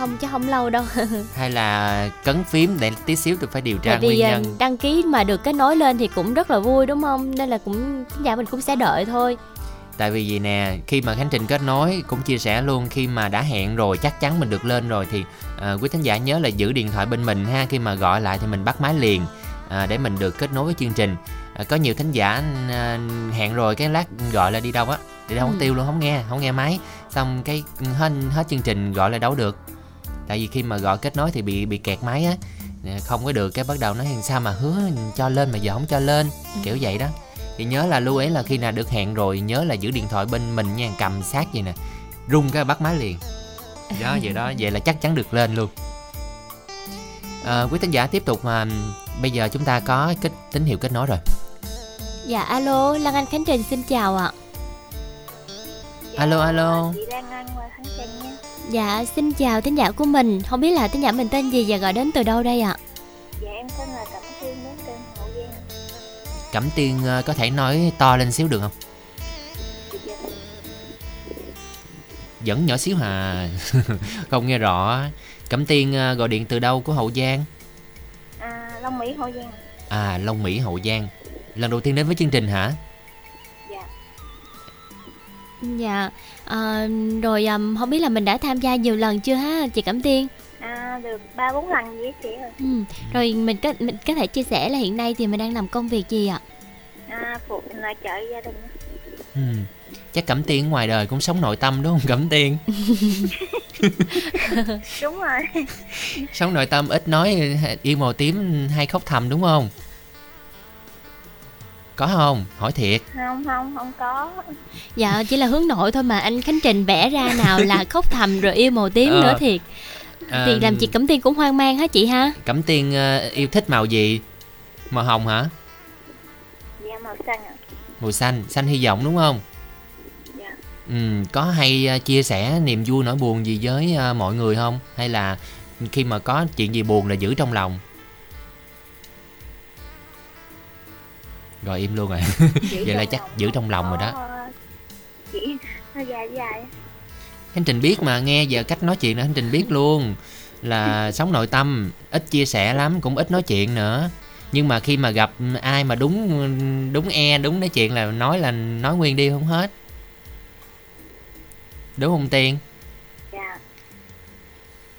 [0.00, 0.84] Không chứ không lâu đâu.
[1.34, 4.56] Hay là cấn phím để tí xíu tôi phải điều tra Tại nguyên ờ, nhân
[4.58, 7.34] đăng ký mà được kết nối lên thì cũng rất là vui đúng không?
[7.34, 9.36] Nên là cũng tính giả mình cũng sẽ đợi thôi.
[9.96, 13.06] Tại vì gì nè Khi mà Khánh Trình kết nối Cũng chia sẻ luôn Khi
[13.06, 15.24] mà đã hẹn rồi Chắc chắn mình được lên rồi Thì
[15.60, 18.20] à, quý thính giả nhớ là giữ điện thoại bên mình ha Khi mà gọi
[18.20, 19.22] lại thì mình bắt máy liền
[19.68, 21.16] à, Để mình được kết nối với chương trình
[21.54, 22.98] à, Có nhiều thính giả à,
[23.32, 24.98] hẹn rồi Cái lát gọi là đi đâu á
[25.28, 25.50] Đi đâu Ừ.
[25.50, 26.78] không tiêu luôn Không nghe Không nghe máy
[27.10, 27.64] Xong cái
[27.98, 29.56] hết, hết chương trình gọi lại đâu được
[30.30, 32.34] Tại vì khi mà gọi kết nối thì bị bị kẹt máy á.
[33.04, 34.74] Không có được cái bắt đầu nói sao mà hứa
[35.16, 36.30] cho lên mà giờ không cho lên?
[36.64, 37.06] Kiểu vậy đó.
[37.56, 40.04] Thì nhớ là lưu ý là khi nào được hẹn rồi nhớ là giữ điện
[40.10, 41.72] thoại bên mình nha cầm sát vậy nè
[42.30, 43.16] rung cái bắt máy liền.
[44.00, 45.70] Đó vậy đó vậy là chắc chắn được lên luôn.
[47.44, 48.66] À, quý thính giả tiếp tục mà
[49.22, 51.18] bây giờ chúng ta có kết tín hiệu kết nối rồi.
[52.26, 54.32] Dạ alo, Lan Anh Khánh Trình xin chào ạ.
[56.16, 57.00] Alo alo Chị
[57.98, 58.30] Trình nha.
[58.70, 60.42] Dạ xin chào thính giả của mình.
[60.42, 62.76] Không biết là thính giả mình tên gì và gọi đến từ đâu đây ạ?
[63.40, 65.50] Dạ em tên là Cẩm Thiên đến từ Hậu Giang.
[66.52, 68.70] cẩm tiên ờ, có thể nói to lên xíu được không
[70.06, 70.14] Dạ.
[72.46, 73.48] vẫn nhỏ xíu hà
[74.30, 75.02] không nghe rõ
[75.48, 77.44] cẩm tiên ờ, gọi điện từ đâu của hậu giang
[78.38, 79.50] À, Long Mỹ Hậu Giang.
[79.88, 81.08] à long mỹ hậu giang
[81.54, 82.89] lần đầu tiên đến với chương trình hả Dạ.
[85.62, 86.10] Dạ.
[86.44, 86.88] ờ,
[87.22, 90.02] rồi ừm, không biết là mình đã tham gia nhiều lần chưa ha chị Cẩm
[90.02, 90.26] Tiên?
[90.60, 92.50] À, được ba bốn lần gì chị rồi.
[92.58, 92.66] Ừ.
[93.12, 95.68] Rồi mình có mình có thể chia sẻ là hiện nay thì mình đang làm
[95.68, 96.40] công việc gì ạ?
[97.08, 98.54] À, phụ nội trợ gia đình.
[99.34, 99.40] ừ.
[100.12, 102.56] chắc cẩm tiên ngoài đời cũng sống nội tâm đúng không cẩm tiên
[105.02, 105.40] Đúng rồi.
[106.32, 109.68] sống nội tâm ít nói yêu màu tím hay khóc thầm đúng không
[112.00, 114.30] có không hỏi thiệt Không, không, không có.
[114.96, 118.10] Dạ chỉ là hướng nội thôi mà anh Khánh Trình vẽ ra nào là khóc
[118.10, 119.20] thầm rồi yêu màu tím Ờ.
[119.22, 119.60] nữa thiệt.
[120.30, 122.32] À, Thì làm chị Cẩm Tiên cũng hoang mang hả chị ha?
[122.44, 124.20] cẩm tiên ờ, yêu thích màu gì
[124.90, 125.44] Màu hồng hả?
[126.88, 127.52] Dạ màu xanh ạ.
[128.00, 129.40] Màu xanh, xanh hy vọng đúng không?
[130.38, 130.50] Dạ.
[130.88, 130.94] Ừ,
[131.32, 134.78] có hay à, chia sẻ niềm vui nỗi buồn gì với à, mọi người không?
[134.96, 135.36] Hay là
[135.92, 137.78] khi mà có chuyện gì buồn là giữ trong lòng?
[141.62, 142.20] Rồi im luôn rồi.
[142.70, 144.10] Vậy là chắc giữ trong lòng rồi đó.
[144.14, 144.48] Có-
[145.32, 145.56] Chỉ
[145.94, 146.64] nó dài dài.
[147.54, 150.14] Khánh Trình biết mà nghe giờ cách nói chuyện là Khánh Trình biết luôn
[150.62, 154.10] là sống nội tâm ít chia sẻ lắm cũng ít nói chuyện nữa
[154.52, 155.32] nhưng mà khi mà gặp
[155.62, 159.44] ai mà đúng đúng e đúng nói chuyện là nói là nói nguyên đi không
[159.46, 159.70] hết
[161.96, 162.58] đúng không Tiên
[163.32, 163.58] Dạ.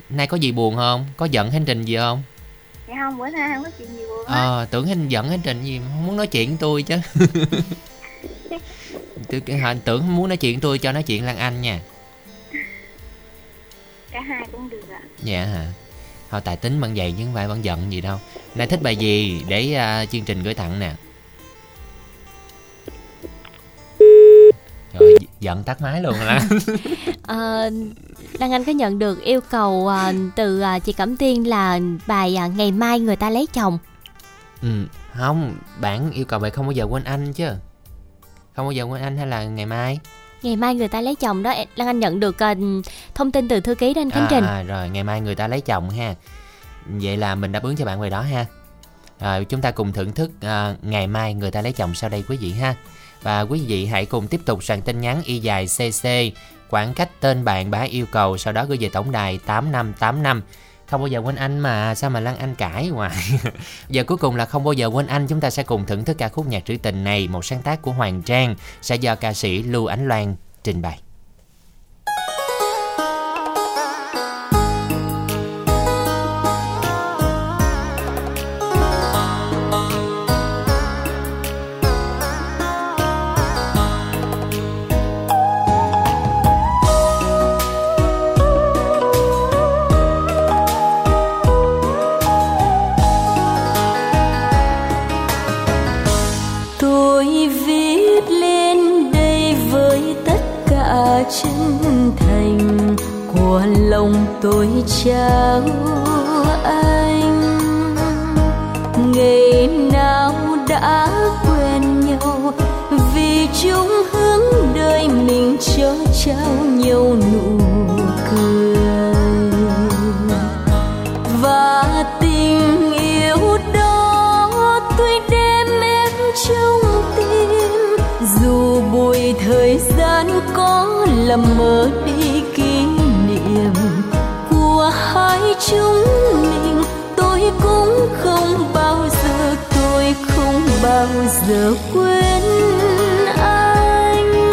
[0.09, 2.23] nay có gì buồn không có giận Khánh Trình gì không
[2.91, 5.63] Dạ không bữa nay không có chuyện gì buồn ờ tưởng Khánh giận Khánh Trình
[5.63, 6.97] gì không muốn nói chuyện với tôi chứ.
[9.29, 9.41] Tôi
[9.85, 11.79] tưởng muốn nói chuyện tôi cho nói chuyện Lan Anh nha.
[14.11, 15.01] Cả hai cũng được ạ.
[15.23, 15.67] Dạ hả?
[16.29, 18.19] Thôi tài tính bằng vậy không phải bằng giận gì đâu.
[18.55, 19.43] Nay thích bài gì?
[19.47, 20.93] Để à, chương trình gửi tặng nè
[24.99, 26.41] Rồi giận tắt máy luôn là
[27.23, 27.69] Ờ,
[28.39, 32.35] Đăng Anh có nhận được yêu cầu ờ, từ ờ, chị Cẩm Tiên là bài
[32.35, 33.77] ờ, ngày mai người ta lấy chồng.
[34.61, 34.67] ừ,
[35.13, 37.47] Không, bạn yêu cầu bài không bao giờ quên anh chứ.
[38.55, 39.99] Không bao giờ quên anh hay là ngày mai?
[40.41, 42.53] Ngày mai người ta lấy chồng đó, Đăng Anh nhận được ờ,
[43.15, 44.43] thông tin từ thư ký đó anh Khánh à, Trình.
[44.43, 46.15] à, Rồi ngày mai người ta lấy chồng ha.
[46.85, 48.45] Vậy là mình đáp ứng cho bạn bài đó ha.
[49.19, 52.23] Rồi chúng ta cùng thưởng thức à, ngày mai người ta lấy chồng sau đây
[52.29, 52.75] quý vị ha
[53.23, 56.07] và quý vị hãy cùng tiếp tục soạn tin nhắn y dài CC
[56.69, 60.41] Khoảng cách tên bạn bá yêu cầu, Sau đó gửi về tổng đài 8585
[60.87, 63.15] Không bao giờ quên anh mà, Sao mà lăng Anh cãi hoài?
[63.89, 66.17] Giờ cuối cùng là không bao giờ quên anh, Chúng ta sẽ cùng thưởng thức
[66.17, 69.33] ca khúc nhạc trữ tình này, Một sáng tác của Hoàng Trang, Sẽ do ca
[69.33, 70.99] sĩ Lưu Ánh Loan trình bày.
[101.29, 102.95] Chân thành
[103.33, 104.67] của lòng tôi
[105.03, 105.61] trao
[106.63, 107.41] anh.
[109.13, 110.33] Ngày nào
[110.69, 111.09] đã
[111.43, 112.53] quen nhau,
[113.15, 115.95] vì chung hướng đời mình cho
[116.25, 117.63] trao nhau nụ
[118.31, 118.70] cười.
[131.31, 132.85] Làm mơ đi kỷ
[133.27, 133.73] niệm
[134.49, 135.39] của hai
[135.69, 136.03] chúng
[136.33, 136.83] mình.
[137.15, 141.07] Tôi cũng không bao giờ, tôi không bao
[141.47, 142.41] giờ quên
[143.37, 144.51] anh.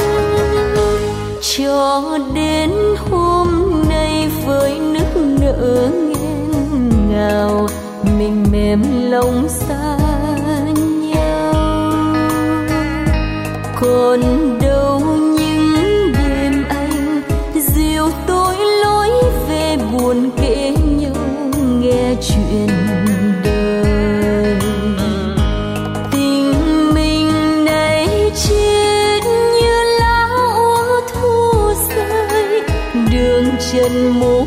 [1.57, 2.71] Cho đến
[3.11, 3.49] hôm
[3.89, 7.69] nay với nước nở nghẹn ngào,
[8.19, 9.97] mình mềm lòng xa
[11.01, 11.55] nhau.
[13.81, 14.48] Còn
[33.95, 34.38] đường trần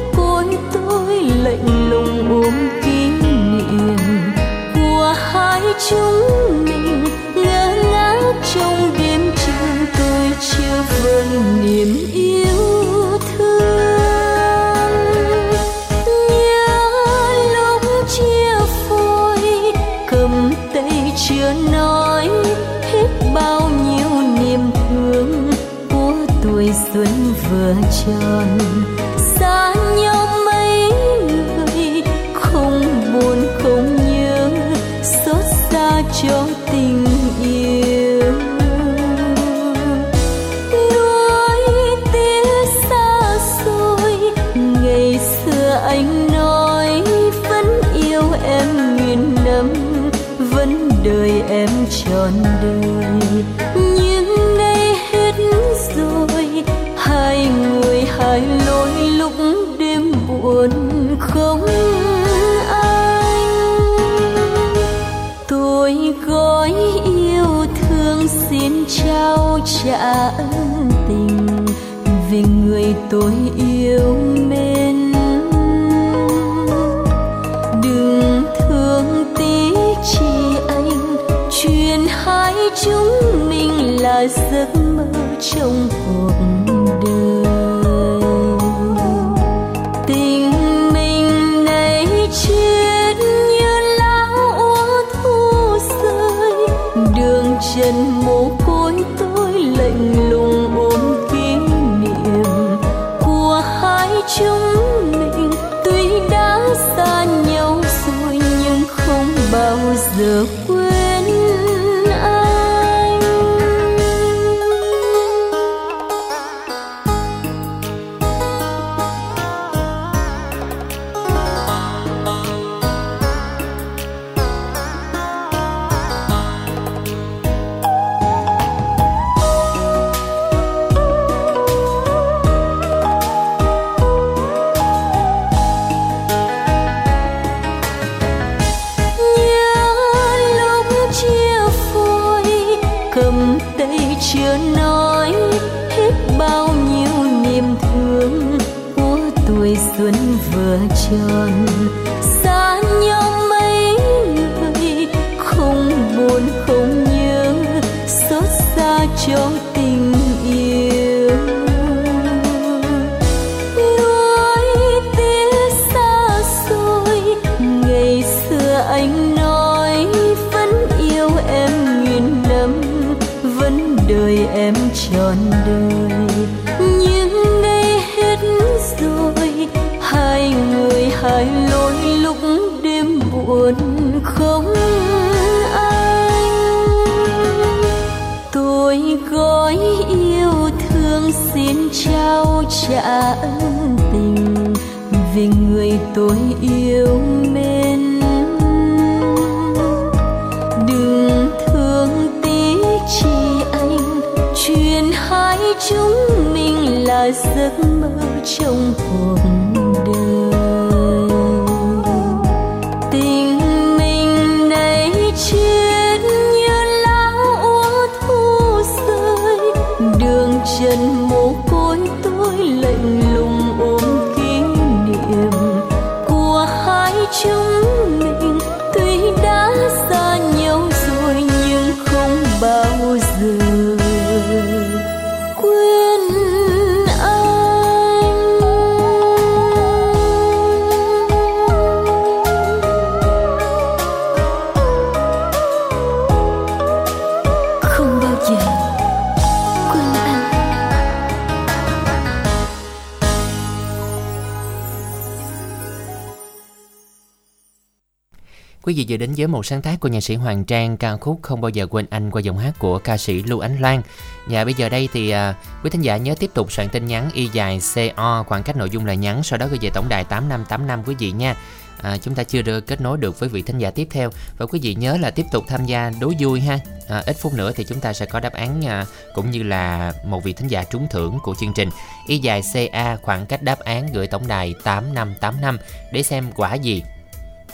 [259.31, 261.87] đến với một sáng tác của nhạc sĩ Hoàng Trang ca khúc Không bao giờ
[261.89, 264.01] quên anh qua giọng hát của ca sĩ Lưu Ánh Loan.
[264.47, 267.29] Và bây giờ đây thì à, quý thính giả nhớ tiếp tục soạn tin nhắn
[267.33, 270.23] y dài CO khoảng cách nội dung là nhắn sau đó gửi về tổng đài
[270.23, 271.55] 8585 quý vị nha.
[272.01, 274.65] À, chúng ta chưa được kết nối được với vị thính giả tiếp theo và
[274.65, 276.79] quý vị nhớ là tiếp tục tham gia đố vui ha.
[277.07, 280.13] À, ít phút nữa thì chúng ta sẽ có đáp án à, cũng như là
[280.25, 281.89] một vị thính giả trúng thưởng của chương trình.
[282.27, 285.77] Y dài CA khoảng cách đáp án gửi tổng đài 8585
[286.11, 287.03] để xem quả gì.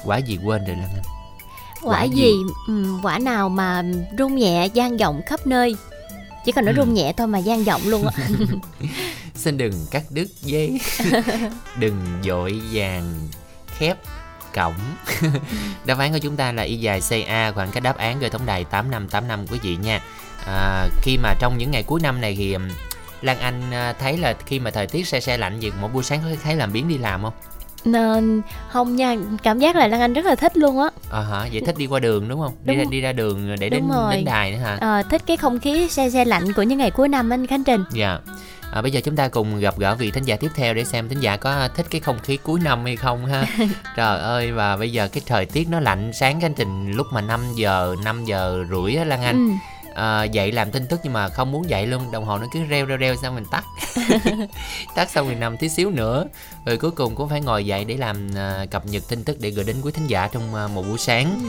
[0.04, 1.17] Quả gì quên rồi Lan Anh
[1.82, 2.16] quả Quả gì?
[2.16, 2.34] gì
[2.68, 3.84] Ừm, quả nào mà
[4.18, 5.76] rung nhẹ gian vọng khắp nơi
[6.46, 6.76] chỉ cần nó Ừ.
[6.78, 8.12] rung nhẹ thôi mà gian vọng luôn á
[9.36, 10.80] xin đừng cắt đứt giấy
[11.80, 13.14] đừng dội vàng
[13.78, 13.98] khép
[14.56, 14.74] cổng
[15.86, 18.46] đáp án của chúng ta là y dài CA khoảng cách đáp án gửi tổng
[18.46, 20.02] đài 8585 quý vị nha
[20.48, 22.68] à, khi mà trong những ngày cuối năm này thì ừm,
[23.22, 26.04] Lan Anh à, thấy là khi mà thời tiết se se lạnh gì mỗi buổi
[26.04, 27.34] sáng có thấy làm biến đi làm không?
[27.88, 31.48] Nên không nha cảm giác là Lan Anh rất là thích luôn á Ờ hả,
[31.52, 32.54] vậy thích đi qua đường đúng không?
[32.64, 32.92] Đi Đúng ra rồi.
[32.92, 34.16] đi ra đường để đến rồi.
[34.16, 34.78] đến đài nữa hả?
[34.82, 37.64] Ờ, thích cái không khí se se lạnh của những ngày cuối năm anh Khánh
[37.64, 38.18] Trình Dạ.
[38.72, 41.10] À, bây giờ chúng ta cùng gặp gỡ vị thính giả tiếp theo để xem
[41.10, 43.46] thính giả có thích cái không khí cuối năm hay không ha.
[43.96, 47.22] Trời ơi và bây giờ cái thời tiết nó lạnh sáng cái trình lúc mà
[47.22, 49.48] 5 giờ 5 giờ rưỡi á Lan Anh.
[49.48, 49.54] Ừ.
[49.98, 52.12] À, dậy làm tin tức nhưng mà không muốn dậy luôn.
[52.12, 53.64] Đồng hồ nó cứ reo reo reo xong mình tắt.
[54.96, 56.26] Tắt xong mình nằm tí xíu nữa.
[56.66, 59.50] Rồi cuối cùng cũng phải ngồi dậy để làm à, cập nhật tin tức để
[59.50, 61.40] gửi đến quý thính giả trong à, một buổi sáng.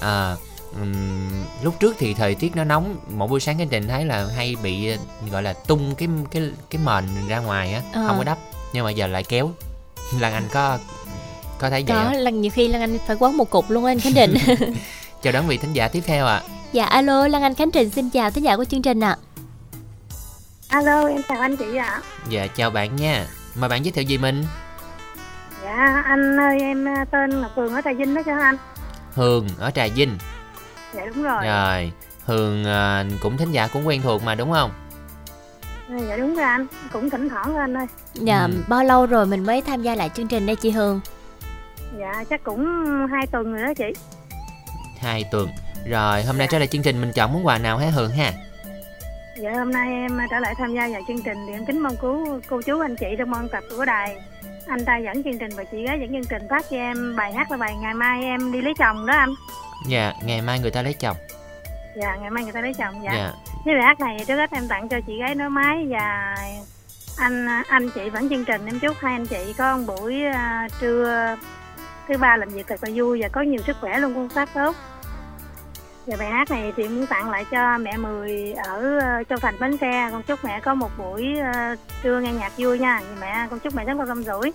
[0.00, 0.34] À,
[0.80, 1.30] ừm,
[1.62, 2.96] lúc trước thì thời tiết nó nóng.
[3.16, 4.88] Mỗi buổi sáng cái trình thấy là hay bị
[5.30, 8.04] gọi là tung cái cái cái mền ra ngoài á Ờ.
[8.08, 8.38] không có đắp.
[8.72, 9.50] Nhưng mà giờ lại kéo.
[10.20, 10.78] Lan Anh có
[11.58, 12.12] có thấy vậy có không?
[12.12, 14.34] lần nhiều khi Lan Anh phải quấn một cục luôn á anh Khánh Trình.
[15.22, 16.42] Chào đón vị thính giả tiếp theo ạ
[16.72, 19.16] dạ alo Lan Anh Khánh Trình xin chào thính giả của chương trình ạ
[20.68, 22.00] Alo, em chào anh chị ạ.
[22.28, 24.44] dạ chào bạn nha mời bạn giới thiệu gì mình
[25.64, 28.56] Dạ, anh ơi, em tên Ngọc Phương ở Trà Vinh đó cho anh.
[29.14, 30.18] Hường ở Trà Vinh
[30.94, 31.46] Dạ đúng rồi.
[31.46, 31.92] rồi
[32.24, 34.70] Hường à, cũng thính giả cũng quen thuộc mà đúng không?
[36.08, 38.50] dạ đúng rồi anh cũng thỉnh thoảng thôi anh ơi Dạ, Ừ.
[38.68, 41.00] bao lâu rồi mình mới tham gia lại chương trình đây chị Hương?
[41.98, 42.66] dạ chắc cũng
[43.12, 43.84] hai tuần rồi đó chị
[45.00, 45.48] Hai tuần.
[45.90, 48.32] Rồi hôm nay trở lại chương trình mình chọn món quà nào hả Hường ha?
[49.42, 51.96] dạ hôm nay em trở lại tham gia vào chương trình thì em kính mong
[51.96, 54.16] cứu cô chú anh chị trong ban tập của đài
[54.66, 57.32] anh ta dẫn chương trình và chị gái dẫn chương trình phát cho em bài
[57.32, 59.34] hát là bài ngày mai em đi lấy chồng đó anh
[59.88, 61.16] Dạ, ngày mai người ta lấy chồng.
[61.96, 63.32] dạ ngày mai người ta lấy chồng dạ, Dạ.
[63.64, 66.34] cái bài hát này trước hết em tặng cho chị gái nói máy và
[67.18, 70.68] anh anh chị vẫn chương trình em chúc hai anh chị có một buổi à,
[70.80, 71.36] trưa
[72.08, 74.48] thứ ba làm việc thật là vui và có nhiều sức khỏe luôn công tác
[74.54, 74.76] tốt
[76.06, 79.54] và bài hát này thì muốn tặng lại cho mẹ Mười ở ờ, Châu Thành
[79.60, 80.08] Bến Tre.
[80.12, 83.00] Con chúc mẹ có một buổi ờ, trưa nghe nhạc vui nha.
[83.20, 84.52] Mẹ con chúc mẹ sống con rủi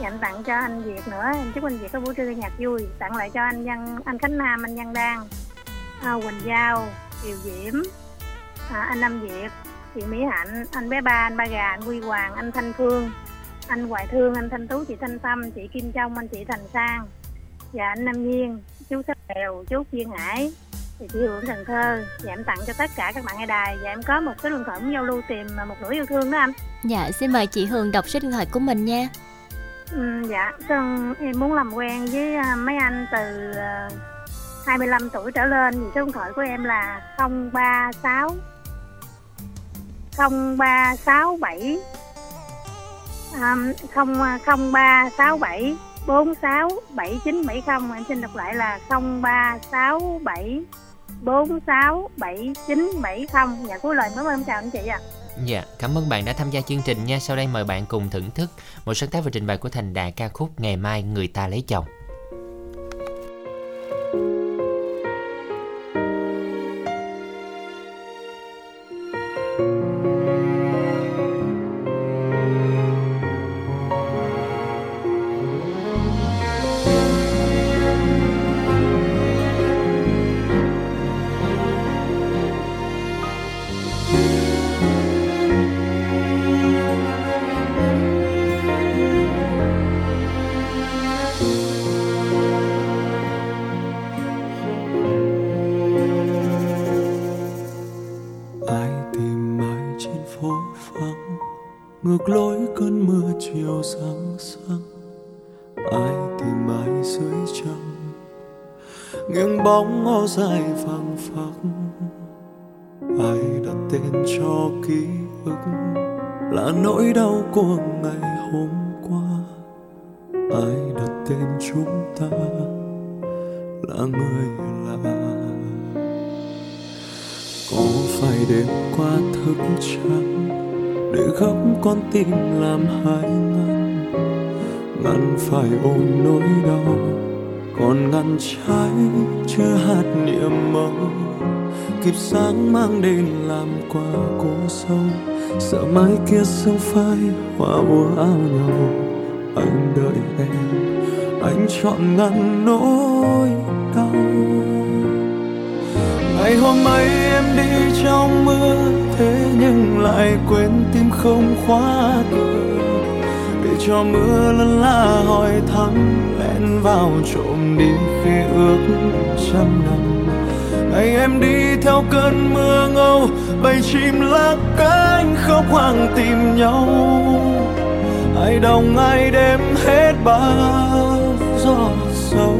[0.00, 1.24] và anh tặng cho anh Việt nữa.
[1.34, 2.86] Em chúc anh Việt có buổi trưa nghe nhạc vui.
[2.98, 5.18] Tặng lại cho anh Văn anh Khánh Nam anh Văn Đan
[6.02, 6.88] à, Quỳnh Giao
[7.22, 7.74] Kiều Diễm
[8.70, 9.48] à, anh Nam Việt
[9.94, 13.10] chị Mỹ Hạnh anh bé ba anh ba gà anh Quy Hoàng anh Thanh Phương
[13.68, 16.68] anh Hoài Thương anh Thanh Tú chị Thanh Tâm chị Kim Trong anh chị Thành
[16.72, 17.06] Sang
[17.72, 18.62] và anh Nam Nhiên.
[18.90, 20.52] Chú Sách Đèo chú Duyên Hải
[21.00, 23.76] thì chị Hưởng Cần Thơ và em tặng cho tất cả các bạn nghe đài
[23.82, 26.30] và em có một số điện thoại muốn giao lưu tìm một nửa yêu thương
[26.30, 26.52] đó anh.
[26.84, 29.08] Dạ, xin mời chị Hương đọc số điện thoại của mình nha.
[29.92, 33.88] Ừ, dạ, con em muốn làm quen với à, mấy anh từ à,
[34.66, 35.74] 25 tuổi trở lên.
[35.74, 38.30] Thì số điện thoại của em là 036
[40.16, 41.78] 0367
[43.34, 50.64] um, 0367 467970 em xin đọc lại là 0367
[51.22, 53.26] 467970
[53.68, 55.00] dạ cuối lời cảm ơn em chào anh chị ạ
[55.44, 57.18] Dạ, cảm ơn bạn đã tham gia chương trình nha.
[57.18, 58.50] Sau đây mời bạn cùng thưởng thức
[58.84, 61.48] một sáng tác và trình bày của Thành Đạt ca khúc Ngày mai người ta
[61.48, 61.84] lấy chồng.
[131.82, 132.30] Con tim
[132.60, 134.12] làm hai ngăn.
[135.02, 136.96] Ngăn phải ôm nỗi đau,
[137.78, 138.90] còn ngăn trái
[139.46, 140.90] chưa hạt niềm mơ
[142.04, 144.98] kịp sáng mang đến làm quà cô sâu,
[145.58, 147.18] sợ mai kia sương phai
[147.58, 148.70] hoa úa áo nhau
[149.56, 150.96] anh đợi em,
[151.42, 153.48] anh chọn ngăn nỗi
[153.96, 154.69] đau
[156.50, 158.76] ngày hôm ấy em đi trong mưa,
[159.18, 162.78] thế nhưng lại quên tim không khóa cửa.
[163.64, 165.94] Để cho mưa lân la hỏi thăm
[166.38, 167.90] lén vào trộm đi
[168.24, 168.78] khi ước
[169.52, 170.28] trăm năm.
[170.92, 173.28] Ngày em đi theo cơn mưa ngâu,
[173.62, 176.88] bầy chim lá cánh khóc hoang tìm nhau.
[178.44, 182.56] Ai đồng ai đêm hết bao gió sâu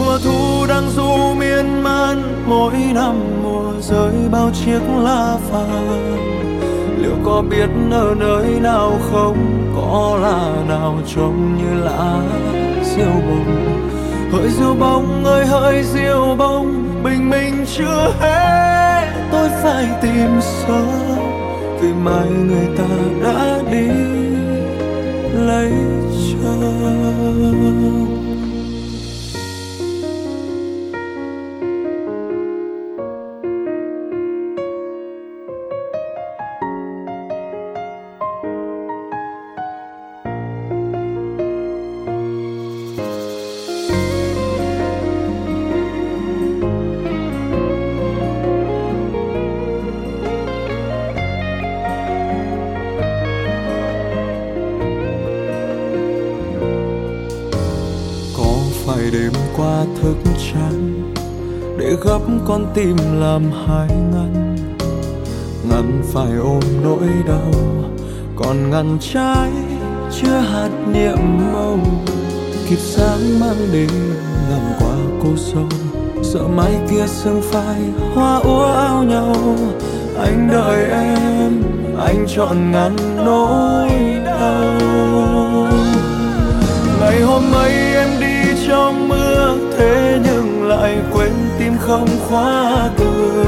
[0.00, 6.16] mùa thu đang du miên man, mỗi năm mùa rơi bao chiếc lá vàng
[7.02, 9.36] liệu có biết ở nơi nào không,
[9.76, 12.20] có là nào trông như lá
[12.82, 13.66] diêu bông?
[14.32, 19.06] Hỡi diêu bông ơi, hỡi diêu bông, bình minh chưa hết.
[19.32, 20.88] Tôi phải tìm sớm,
[21.80, 22.84] vì mai người ta
[23.24, 23.88] đã đi
[25.32, 25.72] lấy
[26.32, 28.19] chồng.
[63.30, 64.56] Làm hai ngăn.
[65.70, 67.52] Ngăn phải ôm nỗi đau,
[68.36, 69.50] còn ngăn trái
[70.20, 71.18] chưa hạt niệm
[71.52, 71.78] màu.
[72.68, 73.90] Kịp sáng mang đến,
[74.50, 75.68] ngàn qua cô sâu.
[76.22, 77.80] Sợ mai kia sương phai,
[78.14, 79.34] hoa úa ao nhau.
[80.18, 81.62] Anh đợi em,
[81.98, 83.90] anh chọn ngăn nỗi
[84.24, 85.68] đau.
[87.00, 91.32] Ngày hôm ấy em đi trong mưa, thế nhưng lại quên
[91.80, 93.44] không khóa cửa,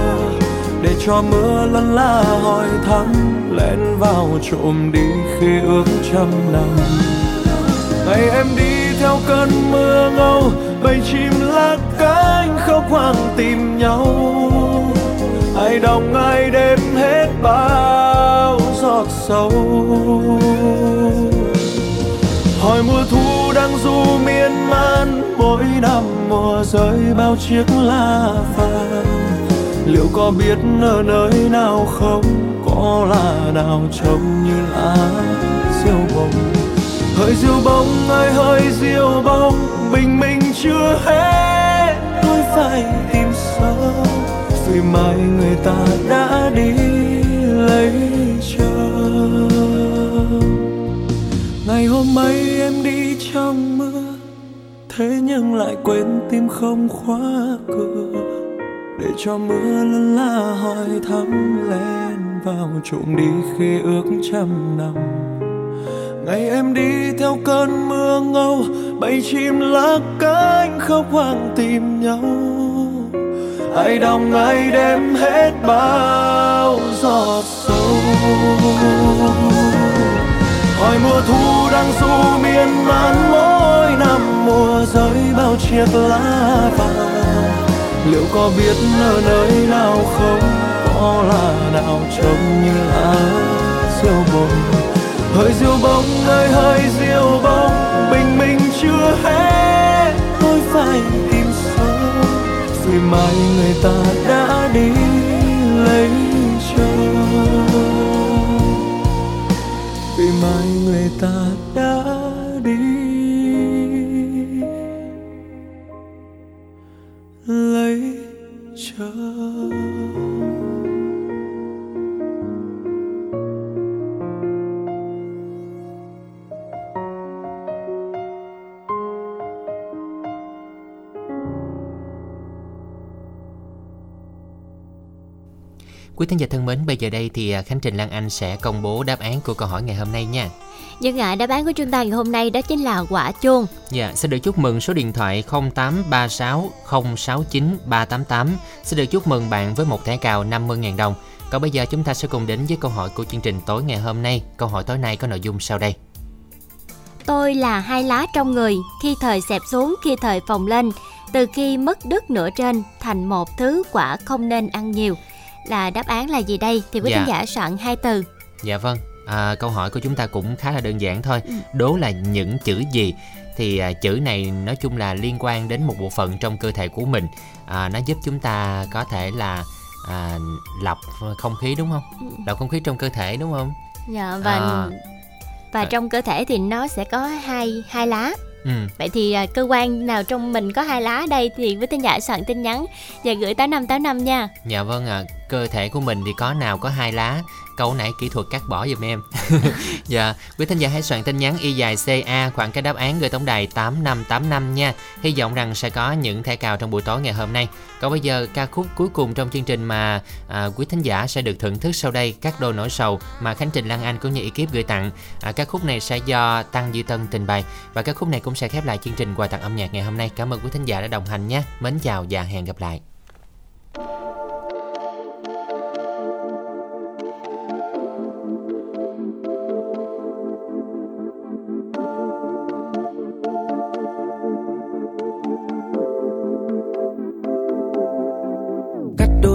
[0.82, 3.06] để cho mưa lăn la hỏi thăm,
[3.56, 5.06] lén vào trộm đi
[5.40, 6.68] khi ước trăm năm.
[8.06, 10.52] Ngày em đi theo cơn mưa ngâu,
[10.82, 14.06] bầy chim lá cánh khóc hoang tìm nhau.
[15.56, 19.50] Ai đồng ai đêm hết bao giọt sâu.
[22.60, 24.51] Hỏi mùa thu đang du miên
[24.82, 29.04] gian, mỗi năm mùa rơi bao chiếc lá vàng.
[29.86, 32.22] Liệu có biết ở nơi nào không,
[32.66, 34.96] có là nào trông như lá
[35.84, 36.30] diêu bông?
[37.16, 39.54] Hơi diêu bông ơi hơi diêu bông,
[39.92, 44.06] bình minh chưa hết tôi phải tìm sớm
[44.68, 46.72] vì mai người ta đã đi
[47.44, 47.92] lấy
[48.58, 49.48] chồng.
[51.66, 52.51] Ngày hôm ấy
[55.02, 57.18] thế nhưng lại quên tim không khóa
[57.68, 58.20] cửa.
[59.00, 63.24] Để cho mưa lân la hỏi thăm lên vào trộm đi
[63.58, 64.02] khi ước
[64.32, 64.94] trăm năm.
[66.26, 68.64] Ngày em đi theo cơn mưa ngâu
[69.00, 72.22] bay chim lá cánh khóc hoang tìm nhau.
[73.76, 77.96] Ai đồng ai đem hết bao giọt sâu.
[80.78, 87.52] Hỏi mùa thu đang du miên man mỗi năm mùa rơi bao chiếc lá vàng.
[88.10, 90.40] Liệu có biết ở nơi nào không?
[90.94, 93.14] Có là nào trông như lá
[94.02, 94.82] diêu bông
[95.34, 100.12] hơi diêu bông ơi, hơi diêu bông bình minh chưa hết.
[100.40, 101.00] Tôi phải
[101.30, 101.86] tìm sâu
[102.86, 104.90] vì mai người ta đã đi
[105.84, 106.10] lấy
[106.76, 107.66] chồng.
[110.18, 112.21] Vì mai người ta đã
[136.22, 138.56] Quý thính giả thân mến, bây giờ đây thì à, Khánh Trình Lan Anh sẽ
[138.56, 140.50] công bố đáp án của câu hỏi ngày hôm nay nha.
[141.00, 143.66] Dân ạ, đáp án của chúng ta ngày hôm nay đó chính là quả chuông.
[143.90, 145.44] Dạ, xin được chúc mừng số điện thoại
[145.74, 146.70] 0836
[147.16, 148.56] 069 388.
[148.84, 151.14] Xin được chúc mừng bạn với một thẻ cào 50.000 đồng.
[151.50, 153.82] Còn bây giờ chúng ta sẽ cùng đến với câu hỏi của chương trình tối
[153.82, 154.42] ngày hôm nay.
[154.56, 155.94] Câu hỏi tối nay có nội dung sau đây.
[157.26, 160.90] Tôi là hai lá trong người, khi thời xẹp xuống, khi thời phồng lên.
[161.32, 165.14] Từ khi mất đứt nửa trên thành một thứ quả không nên ăn nhiều.
[165.66, 166.82] Là đáp án là gì đây?
[166.92, 167.16] Thì quý Dạ.
[167.18, 168.24] khán giả soạn hai từ.
[168.64, 171.40] Dạ vâng, à, câu hỏi của chúng ta cũng khá là đơn giản thôi.
[171.74, 173.14] Đố là những chữ gì?
[173.56, 176.70] Thì à, chữ này nói chung là liên quan đến một bộ phận trong cơ
[176.70, 177.26] thể của mình.
[177.66, 179.64] À, nó giúp chúng ta có thể là
[180.08, 180.38] à,
[180.82, 180.98] lọc
[181.38, 182.02] không khí đúng không?
[182.46, 183.72] Lọc không khí trong cơ thể đúng không?
[184.10, 184.86] Dạ và À.
[185.72, 185.84] và À.
[185.84, 188.32] trong cơ thể thì nó sẽ có hai hai lá.
[188.64, 188.70] Ừ.
[188.98, 192.02] Vậy thì à, cơ quan nào trong mình có hai lá đây thì quý thính
[192.02, 192.86] giả soạn tin nhắn
[193.24, 194.48] và gửi 8585 nha.
[194.66, 197.42] Dạ vâng ạ, cơ thể của mình thì có nào có hai lá
[197.76, 199.22] Câu nãy kỹ thuật cắt bỏ giùm em.
[200.06, 203.20] Dạ, quý thính giả hãy soạn tin nhắn y dài CA khoảng cái đáp án
[203.20, 204.94] gửi tổng đài 8585 nha.
[205.22, 207.68] Hy vọng rằng sẽ có những thẻ cào trong buổi tối ngày hôm nay.
[208.00, 211.26] Còn bây giờ ca khúc cuối cùng trong chương trình mà à, quý thính giả
[211.26, 214.18] sẽ được thưởng thức sau đây Các đôi nổi sầu mà Khánh Trình Lan Anh
[214.18, 215.10] cũng như ekip gửi tặng.
[215.40, 218.40] À, Các khúc này sẽ do Tăng Duy Tân trình bày Và các khúc này
[218.40, 220.30] cũng sẽ khép lại chương trình quà tặng âm nhạc ngày hôm nay.
[220.36, 221.62] Cảm ơn quý thính giả đã đồng hành nhé.
[221.80, 223.00] Mến chào và hẹn gặp lại.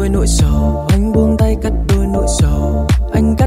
[0.07, 0.87] Đôi nỗi sầu.
[0.89, 2.87] Anh buông tay cắt đôi nỗi sầu.
[3.13, 3.46] Anh cắt